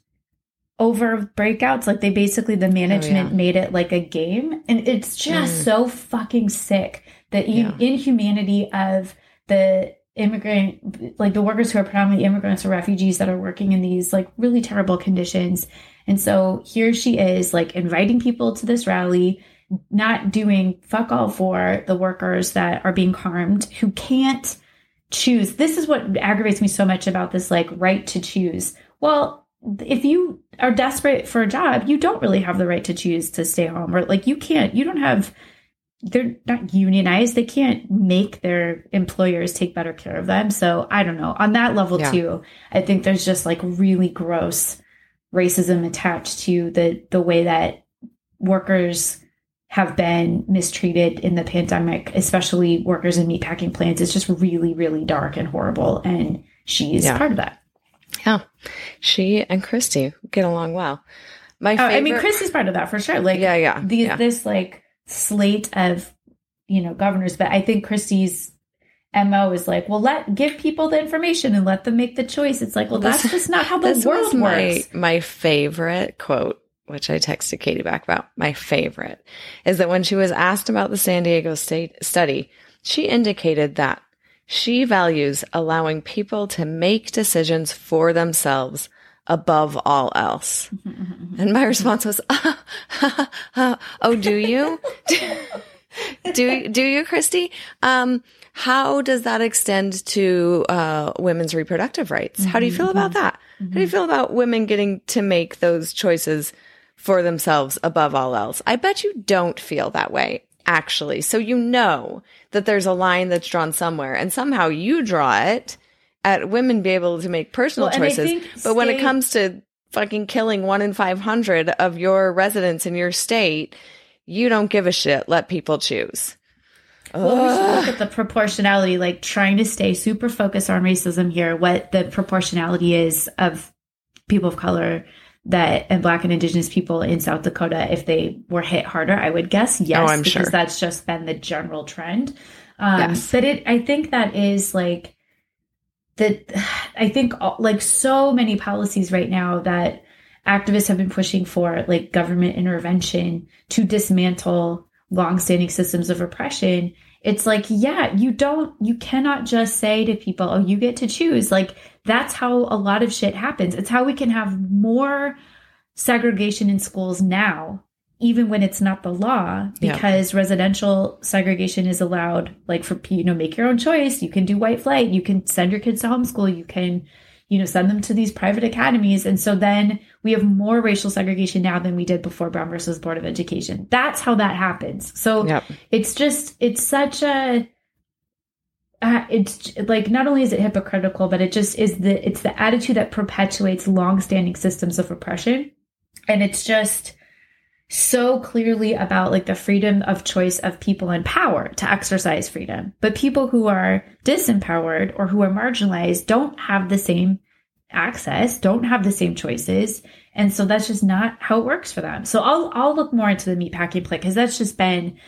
over 0.78 1.30
breakouts. 1.36 1.86
Like 1.86 2.00
they 2.00 2.10
basically 2.10 2.54
the 2.54 2.68
management 2.68 3.28
oh, 3.28 3.30
yeah. 3.30 3.36
made 3.36 3.56
it 3.56 3.72
like 3.72 3.92
a 3.92 4.00
game, 4.00 4.62
and 4.68 4.86
it's 4.88 5.16
just 5.16 5.60
mm. 5.60 5.64
so 5.64 5.88
fucking 5.88 6.48
sick 6.48 7.04
the 7.30 7.48
yeah. 7.48 7.76
inhumanity 7.78 8.70
of 8.72 9.14
the 9.48 9.94
immigrant 10.14 11.18
like 11.18 11.32
the 11.32 11.40
workers 11.40 11.72
who 11.72 11.78
are 11.78 11.84
predominantly 11.84 12.26
immigrants 12.26 12.66
or 12.66 12.68
refugees 12.68 13.16
that 13.16 13.30
are 13.30 13.38
working 13.38 13.72
in 13.72 13.80
these 13.80 14.12
like 14.12 14.30
really 14.36 14.60
terrible 14.60 14.98
conditions 14.98 15.66
and 16.06 16.20
so 16.20 16.62
here 16.66 16.92
she 16.92 17.16
is 17.16 17.54
like 17.54 17.74
inviting 17.74 18.20
people 18.20 18.54
to 18.54 18.66
this 18.66 18.86
rally 18.86 19.42
not 19.90 20.30
doing 20.30 20.78
fuck 20.82 21.10
all 21.10 21.30
for 21.30 21.82
the 21.86 21.94
workers 21.94 22.52
that 22.52 22.84
are 22.84 22.92
being 22.92 23.14
harmed 23.14 23.64
who 23.80 23.90
can't 23.92 24.56
choose. 25.10 25.56
This 25.56 25.76
is 25.76 25.86
what 25.86 26.16
aggravates 26.16 26.60
me 26.60 26.68
so 26.68 26.84
much 26.84 27.06
about 27.06 27.30
this 27.30 27.50
like 27.50 27.68
right 27.72 28.06
to 28.08 28.20
choose. 28.20 28.74
Well, 29.00 29.41
if 29.80 30.04
you 30.04 30.42
are 30.58 30.72
desperate 30.72 31.28
for 31.28 31.42
a 31.42 31.46
job, 31.46 31.84
you 31.86 31.98
don't 31.98 32.22
really 32.22 32.40
have 32.40 32.58
the 32.58 32.66
right 32.66 32.84
to 32.84 32.94
choose 32.94 33.30
to 33.32 33.44
stay 33.44 33.66
home 33.66 33.94
or 33.94 34.04
like 34.04 34.26
you 34.26 34.36
can't, 34.36 34.74
you 34.74 34.84
don't 34.84 34.98
have 34.98 35.34
they're 36.02 36.34
not 36.46 36.74
unionized. 36.74 37.36
They 37.36 37.44
can't 37.44 37.88
make 37.90 38.40
their 38.40 38.84
employers 38.92 39.52
take 39.52 39.74
better 39.74 39.92
care 39.92 40.16
of 40.16 40.26
them. 40.26 40.50
So 40.50 40.88
I 40.90 41.04
don't 41.04 41.16
know. 41.16 41.36
On 41.38 41.52
that 41.52 41.76
level 41.76 42.00
yeah. 42.00 42.10
too, 42.10 42.42
I 42.72 42.82
think 42.82 43.04
there's 43.04 43.24
just 43.24 43.46
like 43.46 43.60
really 43.62 44.08
gross 44.08 44.82
racism 45.32 45.86
attached 45.86 46.40
to 46.40 46.70
the 46.72 47.04
the 47.10 47.22
way 47.22 47.44
that 47.44 47.84
workers 48.40 49.20
have 49.68 49.96
been 49.96 50.44
mistreated 50.48 51.20
in 51.20 51.34
the 51.34 51.44
pandemic, 51.44 52.14
especially 52.14 52.82
workers 52.82 53.16
in 53.16 53.26
meatpacking 53.28 53.72
plants. 53.72 54.02
It's 54.02 54.12
just 54.12 54.28
really, 54.28 54.74
really 54.74 55.04
dark 55.04 55.38
and 55.38 55.48
horrible. 55.48 56.02
And 56.04 56.44
she's 56.66 57.04
yeah. 57.04 57.16
part 57.16 57.30
of 57.30 57.38
that. 57.38 57.61
Yeah. 58.24 58.40
She 59.00 59.42
and 59.42 59.62
Kristi 59.62 60.14
get 60.30 60.44
along 60.44 60.74
well. 60.74 61.02
My 61.60 61.76
favorite- 61.76 61.94
oh, 61.94 61.96
I 61.96 62.00
mean, 62.00 62.14
Kristi's 62.14 62.50
part 62.50 62.68
of 62.68 62.74
that 62.74 62.90
for 62.90 62.98
sure. 62.98 63.20
Like, 63.20 63.40
yeah, 63.40 63.54
yeah, 63.54 63.80
these, 63.84 64.06
yeah. 64.06 64.16
This 64.16 64.44
like 64.44 64.82
slate 65.06 65.68
of, 65.74 66.12
you 66.66 66.82
know, 66.82 66.94
governors, 66.94 67.36
but 67.36 67.48
I 67.48 67.60
think 67.60 67.86
Kristi's 67.86 68.52
MO 69.14 69.52
is 69.52 69.68
like, 69.68 69.88
well, 69.88 70.00
let 70.00 70.34
give 70.34 70.58
people 70.58 70.88
the 70.88 70.98
information 70.98 71.54
and 71.54 71.64
let 71.64 71.84
them 71.84 71.96
make 71.96 72.16
the 72.16 72.24
choice. 72.24 72.62
It's 72.62 72.74
like, 72.74 72.90
well, 72.90 73.00
that's 73.00 73.28
just 73.30 73.48
not 73.50 73.66
how 73.66 73.78
the 73.80 74.02
world 74.06 74.32
works. 74.34 74.88
My, 74.92 74.98
my 74.98 75.20
favorite 75.20 76.18
quote 76.18 76.58
which 76.86 77.08
I 77.08 77.18
texted 77.18 77.60
Katie 77.60 77.82
back 77.82 78.02
about, 78.02 78.28
my 78.36 78.52
favorite, 78.52 79.24
is 79.64 79.78
that 79.78 79.88
when 79.88 80.02
she 80.02 80.14
was 80.14 80.30
asked 80.30 80.68
about 80.68 80.90
the 80.90 80.96
San 80.98 81.22
Diego 81.22 81.54
State 81.54 81.96
study, 82.02 82.50
she 82.82 83.04
indicated 83.06 83.76
that 83.76 84.02
she 84.52 84.84
values 84.84 85.44
allowing 85.54 86.02
people 86.02 86.46
to 86.46 86.66
make 86.66 87.10
decisions 87.10 87.72
for 87.72 88.12
themselves 88.12 88.90
above 89.26 89.80
all 89.86 90.12
else. 90.14 90.68
and 91.38 91.54
my 91.54 91.64
response 91.64 92.04
was, 92.04 92.20
"Oh, 93.56 94.16
do 94.16 94.34
you? 94.36 94.78
do 96.34 96.68
do 96.68 96.82
you, 96.82 97.04
Kristi? 97.06 97.50
Um, 97.82 98.22
how 98.52 99.00
does 99.00 99.22
that 99.22 99.40
extend 99.40 100.04
to 100.06 100.66
uh, 100.68 101.12
women's 101.18 101.54
reproductive 101.54 102.10
rights? 102.10 102.44
How 102.44 102.60
do 102.60 102.66
you 102.66 102.72
feel 102.72 102.90
about 102.90 103.14
that? 103.14 103.38
How 103.58 103.66
do 103.66 103.80
you 103.80 103.88
feel 103.88 104.04
about 104.04 104.34
women 104.34 104.66
getting 104.66 105.00
to 105.06 105.22
make 105.22 105.60
those 105.60 105.94
choices 105.94 106.52
for 107.02 107.20
themselves 107.20 107.78
above 107.82 108.14
all 108.14 108.36
else. 108.36 108.62
I 108.64 108.76
bet 108.76 109.02
you 109.02 109.12
don't 109.26 109.58
feel 109.58 109.90
that 109.90 110.12
way, 110.12 110.44
actually. 110.66 111.20
So 111.20 111.38
you 111.38 111.56
know 111.56 112.22
that 112.52 112.66
there's 112.66 112.86
a 112.86 112.92
line 112.92 113.28
that's 113.28 113.48
drawn 113.48 113.72
somewhere 113.72 114.14
and 114.14 114.32
somehow 114.32 114.68
you 114.68 115.02
draw 115.02 115.40
it 115.42 115.76
at 116.24 116.48
women 116.48 116.82
be 116.82 116.90
able 116.90 117.20
to 117.20 117.28
make 117.28 117.52
personal 117.52 117.88
Well, 117.88 117.98
choices. 117.98 118.62
But 118.62 118.74
when 118.74 118.88
it 118.88 119.00
comes 119.00 119.30
to 119.30 119.62
fucking 119.90 120.26
killing 120.26 120.62
one 120.62 120.82
in 120.82 120.92
500 120.92 121.70
of 121.70 121.98
your 121.98 122.32
residents 122.32 122.86
in 122.86 122.94
your 122.94 123.12
state, 123.12 123.74
you 124.26 124.48
don't 124.48 124.70
give 124.70 124.86
a 124.86 124.92
shit. 124.92 125.28
Let 125.28 125.48
people 125.48 125.78
choose. 125.78 126.36
Well, 127.14 127.42
we 127.42 127.48
should 127.48 127.76
look 127.76 127.88
at 127.88 127.98
the 127.98 128.06
proportionality, 128.06 128.96
like 128.96 129.20
trying 129.20 129.58
to 129.58 129.64
stay 129.64 129.92
super 129.92 130.28
focused 130.28 130.70
on 130.70 130.82
racism 130.82 131.30
here, 131.30 131.54
what 131.54 131.92
the 131.92 132.04
proportionality 132.04 132.94
is 132.94 133.28
of 133.38 133.70
people 134.28 134.48
of 134.48 134.56
color 134.56 135.04
that 135.46 135.86
and 135.90 136.02
black 136.02 136.22
and 136.24 136.32
indigenous 136.32 136.68
people 136.68 137.02
in 137.02 137.18
South 137.20 137.42
Dakota 137.42 137.92
if 137.92 138.06
they 138.06 138.38
were 138.48 138.62
hit 138.62 138.84
harder, 138.86 139.14
I 139.14 139.28
would 139.30 139.50
guess 139.50 139.80
yes, 139.80 139.98
Oh, 140.00 140.06
I'm 140.12 140.22
because 140.22 140.32
sure. 140.32 140.50
that's 140.50 140.78
just 140.78 141.06
been 141.06 141.24
the 141.26 141.34
general 141.34 141.84
trend. 141.84 142.36
Um, 142.78 142.98
Yes. 143.00 143.30
But 143.32 143.44
it, 143.44 143.62
I 143.66 143.80
think 143.80 144.10
that 144.12 144.36
is 144.36 144.74
like 144.74 145.14
that. 146.16 146.44
I 146.96 147.08
think 147.08 147.34
all- 147.40 147.56
like 147.58 147.82
so 147.82 148.32
many 148.32 148.56
policies 148.56 149.10
right 149.12 149.28
now 149.28 149.60
that 149.60 150.04
activists 150.46 150.88
have 150.88 150.96
been 150.96 151.10
pushing 151.10 151.44
for, 151.44 151.84
like 151.88 152.12
government 152.12 152.56
intervention 152.56 153.48
to 153.70 153.84
dismantle 153.84 154.86
longstanding 155.10 155.68
systems 155.68 156.08
of 156.10 156.20
oppression 156.20 156.92
it's 157.24 157.46
like 157.46 157.66
yeah 157.68 158.14
you 158.14 158.32
don't 158.32 158.74
you 158.80 158.96
cannot 158.96 159.44
just 159.46 159.76
say 159.76 160.04
to 160.04 160.14
people 160.16 160.48
oh 160.50 160.58
you 160.58 160.76
get 160.76 160.96
to 160.96 161.06
choose. 161.06 161.50
Like 161.52 161.76
that's 162.04 162.34
how 162.34 162.54
a 162.56 162.76
lot 162.76 163.02
of 163.02 163.12
shit 163.12 163.34
happens. 163.34 163.74
It's 163.74 163.88
how 163.90 164.04
we 164.04 164.14
can 164.14 164.30
have 164.30 164.70
more 164.70 165.36
segregation 165.94 166.70
in 166.70 166.78
schools 166.78 167.20
now 167.22 167.84
even 168.18 168.48
when 168.48 168.62
it's 168.62 168.80
not 168.80 169.02
the 169.02 169.12
law 169.12 169.68
Yeah. 169.80 169.94
because 169.94 170.32
residential 170.32 171.18
segregation 171.22 171.86
is 171.88 172.00
allowed 172.00 172.54
like 172.68 172.84
for 172.84 173.00
you 173.08 173.24
know 173.24 173.34
make 173.34 173.56
your 173.56 173.66
own 173.66 173.78
choice. 173.78 174.22
You 174.22 174.30
can 174.30 174.44
do 174.46 174.56
white 174.56 174.80
flight. 174.80 175.08
You 175.08 175.22
can 175.22 175.46
send 175.46 175.72
your 175.72 175.80
kids 175.80 176.02
to 176.02 176.08
homeschool. 176.08 176.56
You 176.56 176.64
can 176.64 177.04
you 177.52 177.58
know 177.58 177.66
send 177.66 177.90
them 177.90 178.00
to 178.00 178.14
these 178.14 178.32
private 178.32 178.64
academies. 178.64 179.26
And 179.26 179.38
so 179.38 179.54
then 179.54 180.00
we 180.22 180.32
have 180.32 180.42
more 180.42 180.80
racial 180.80 181.10
segregation 181.10 181.60
now 181.60 181.78
than 181.78 181.96
we 181.96 182.06
did 182.06 182.22
before 182.22 182.48
brown 182.48 182.70
versus 182.70 182.98
board 182.98 183.18
of 183.18 183.26
education. 183.26 183.86
That's 183.90 184.22
how 184.22 184.34
that 184.36 184.56
happens. 184.56 185.18
So 185.20 185.46
Yep. 185.46 185.64
it's 185.90 186.14
just 186.14 186.56
it's 186.60 186.82
such 186.82 187.22
a 187.22 187.68
uh, 189.02 189.26
it's 189.28 189.76
like 189.76 190.08
not 190.08 190.26
only 190.26 190.42
is 190.42 190.54
it 190.54 190.60
hypocritical 190.60 191.28
but 191.28 191.42
it 191.42 191.52
just 191.52 191.78
is 191.78 191.98
the 191.98 192.26
it's 192.26 192.40
the 192.40 192.58
attitude 192.58 192.96
that 192.96 193.10
perpetuates 193.10 193.86
long-standing 193.86 194.56
systems 194.56 194.98
of 194.98 195.10
oppression. 195.10 195.70
And 196.28 196.42
it's 196.42 196.64
just 196.64 197.14
so 197.92 198.40
clearly 198.40 198.94
about 198.94 199.30
like 199.30 199.44
the 199.44 199.54
freedom 199.54 200.00
of 200.02 200.24
choice 200.24 200.58
of 200.60 200.80
people 200.80 201.10
in 201.10 201.22
power 201.24 201.68
to 201.68 201.90
exercise 201.90 202.48
freedom 202.48 202.94
but 203.02 203.14
people 203.14 203.48
who 203.48 203.66
are 203.66 204.02
disempowered 204.24 205.12
or 205.18 205.26
who 205.26 205.42
are 205.42 205.50
marginalized 205.50 206.24
don't 206.26 206.58
have 206.58 206.88
the 206.88 206.96
same 206.96 207.38
access 207.90 208.58
don't 208.58 208.84
have 208.84 209.04
the 209.04 209.12
same 209.12 209.34
choices 209.34 210.02
and 210.34 210.50
so 210.50 210.64
that's 210.64 210.86
just 210.86 211.04
not 211.04 211.36
how 211.38 211.58
it 211.58 211.66
works 211.66 211.92
for 211.92 212.00
them 212.00 212.24
so 212.24 212.40
i'll 212.40 212.70
i'll 212.74 212.96
look 212.96 213.12
more 213.12 213.28
into 213.28 213.54
the 213.54 213.56
meatpacking 213.56 214.04
play 214.04 214.16
because 214.16 214.34
that's 214.34 214.56
just 214.56 214.78
been 214.78 215.18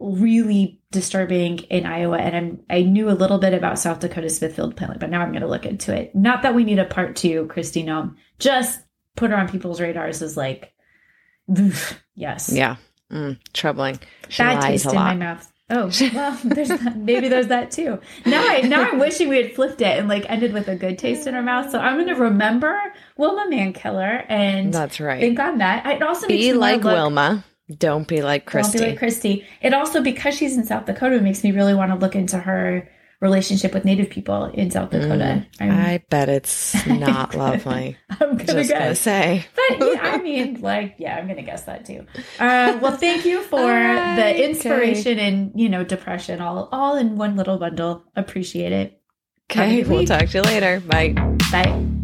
really 0.00 0.80
disturbing 0.90 1.58
in 1.58 1.84
Iowa. 1.84 2.16
And 2.16 2.34
I'm, 2.34 2.60
I 2.70 2.82
knew 2.82 3.10
a 3.10 3.12
little 3.12 3.38
bit 3.38 3.52
about 3.52 3.78
South 3.78 4.00
Dakota 4.00 4.30
Smithfield 4.30 4.74
plant, 4.74 4.98
but 4.98 5.10
now 5.10 5.20
I'm 5.20 5.30
going 5.30 5.42
to 5.42 5.48
look 5.48 5.66
into 5.66 5.94
it. 5.94 6.14
Not 6.14 6.42
that 6.42 6.54
we 6.54 6.64
need 6.64 6.78
a 6.78 6.86
part 6.86 7.16
two, 7.16 7.46
Kristi 7.48 7.84
Noem. 7.84 8.00
Um, 8.00 8.16
just 8.38 8.80
put 9.14 9.30
her 9.30 9.36
on 9.36 9.50
people's 9.50 9.78
radars 9.78 10.22
as 10.22 10.38
like, 10.38 10.72
yes, 12.14 12.52
Yeah. 12.52 12.76
Mm, 13.10 13.38
troubling. 13.52 13.98
Bad 14.38 14.62
taste 14.62 14.86
in 14.86 14.94
my 14.94 15.14
mouth. 15.14 15.46
Oh 15.72 15.88
well, 16.12 16.36
there's 16.42 16.66
that, 16.68 16.96
maybe 16.96 17.28
there's 17.28 17.46
that 17.46 17.70
too. 17.70 18.00
Now 18.26 18.42
I 18.44 18.62
now 18.62 18.82
I'm 18.82 18.98
wishing 18.98 19.28
we 19.28 19.36
had 19.36 19.54
flipped 19.54 19.80
it 19.80 19.98
and 20.00 20.08
like 20.08 20.26
ended 20.28 20.52
with 20.52 20.66
a 20.66 20.74
good 20.74 20.98
taste 20.98 21.28
in 21.28 21.36
our 21.36 21.42
mouth. 21.44 21.70
So 21.70 21.78
I'm 21.78 21.94
going 21.94 22.08
to 22.08 22.20
remember 22.20 22.76
Wilma 23.16 23.46
Mankiller 23.48 24.24
and 24.28 24.74
That's 24.74 24.98
right. 24.98 25.20
think 25.20 25.38
on 25.38 25.58
that. 25.58 25.86
It 25.86 26.02
also 26.02 26.26
makes 26.26 26.42
Be 26.42 26.52
me 26.52 26.58
like 26.58 26.82
Wilma. 26.82 27.44
Don't 27.78 28.08
be 28.08 28.20
like 28.20 28.46
Kristi. 28.50 28.72
don't 28.72 28.82
be 28.82 28.90
like 28.90 28.98
Kristi. 28.98 29.44
It 29.62 29.72
also 29.72 30.02
because 30.02 30.36
she's 30.36 30.56
in 30.56 30.64
South 30.64 30.86
Dakota 30.86 31.14
it 31.14 31.22
makes 31.22 31.44
me 31.44 31.52
really 31.52 31.74
want 31.74 31.92
to 31.92 31.96
look 31.96 32.16
into 32.16 32.36
her 32.40 32.88
relationship 33.20 33.74
with 33.74 33.84
Native 33.84 34.10
people 34.10 34.44
in 34.46 34.70
South 34.70 34.90
Dakota. 34.90 35.46
I'm, 35.60 35.70
I 35.70 36.02
bet 36.08 36.28
it's 36.28 36.86
not 36.86 37.34
lovely. 37.34 37.96
I'm 38.10 38.36
gonna 38.36 38.44
Just 38.44 38.70
gonna 38.70 38.94
say. 38.94 39.46
But 39.54 39.78
yeah, 39.78 40.00
I 40.02 40.18
mean, 40.22 40.60
like, 40.60 40.96
yeah, 40.98 41.16
I'm 41.16 41.28
gonna 41.28 41.42
guess 41.42 41.64
that 41.64 41.84
too. 41.84 42.06
Uh, 42.38 42.78
well, 42.80 42.96
thank 42.96 43.24
you 43.24 43.42
for 43.42 43.60
right, 43.60 44.16
the 44.16 44.44
inspiration 44.44 45.18
and 45.18 45.52
you 45.54 45.68
know 45.68 45.84
depression, 45.84 46.40
all 46.40 46.68
all 46.72 46.96
in 46.96 47.16
one 47.16 47.36
little 47.36 47.58
bundle. 47.58 48.04
Appreciate 48.16 48.72
it. 48.72 49.00
Okay, 49.50 49.82
we'll 49.82 50.04
talk 50.04 50.28
to 50.28 50.38
you 50.38 50.42
later. 50.42 50.80
Bye. 50.80 51.12
Bye. 51.50 51.99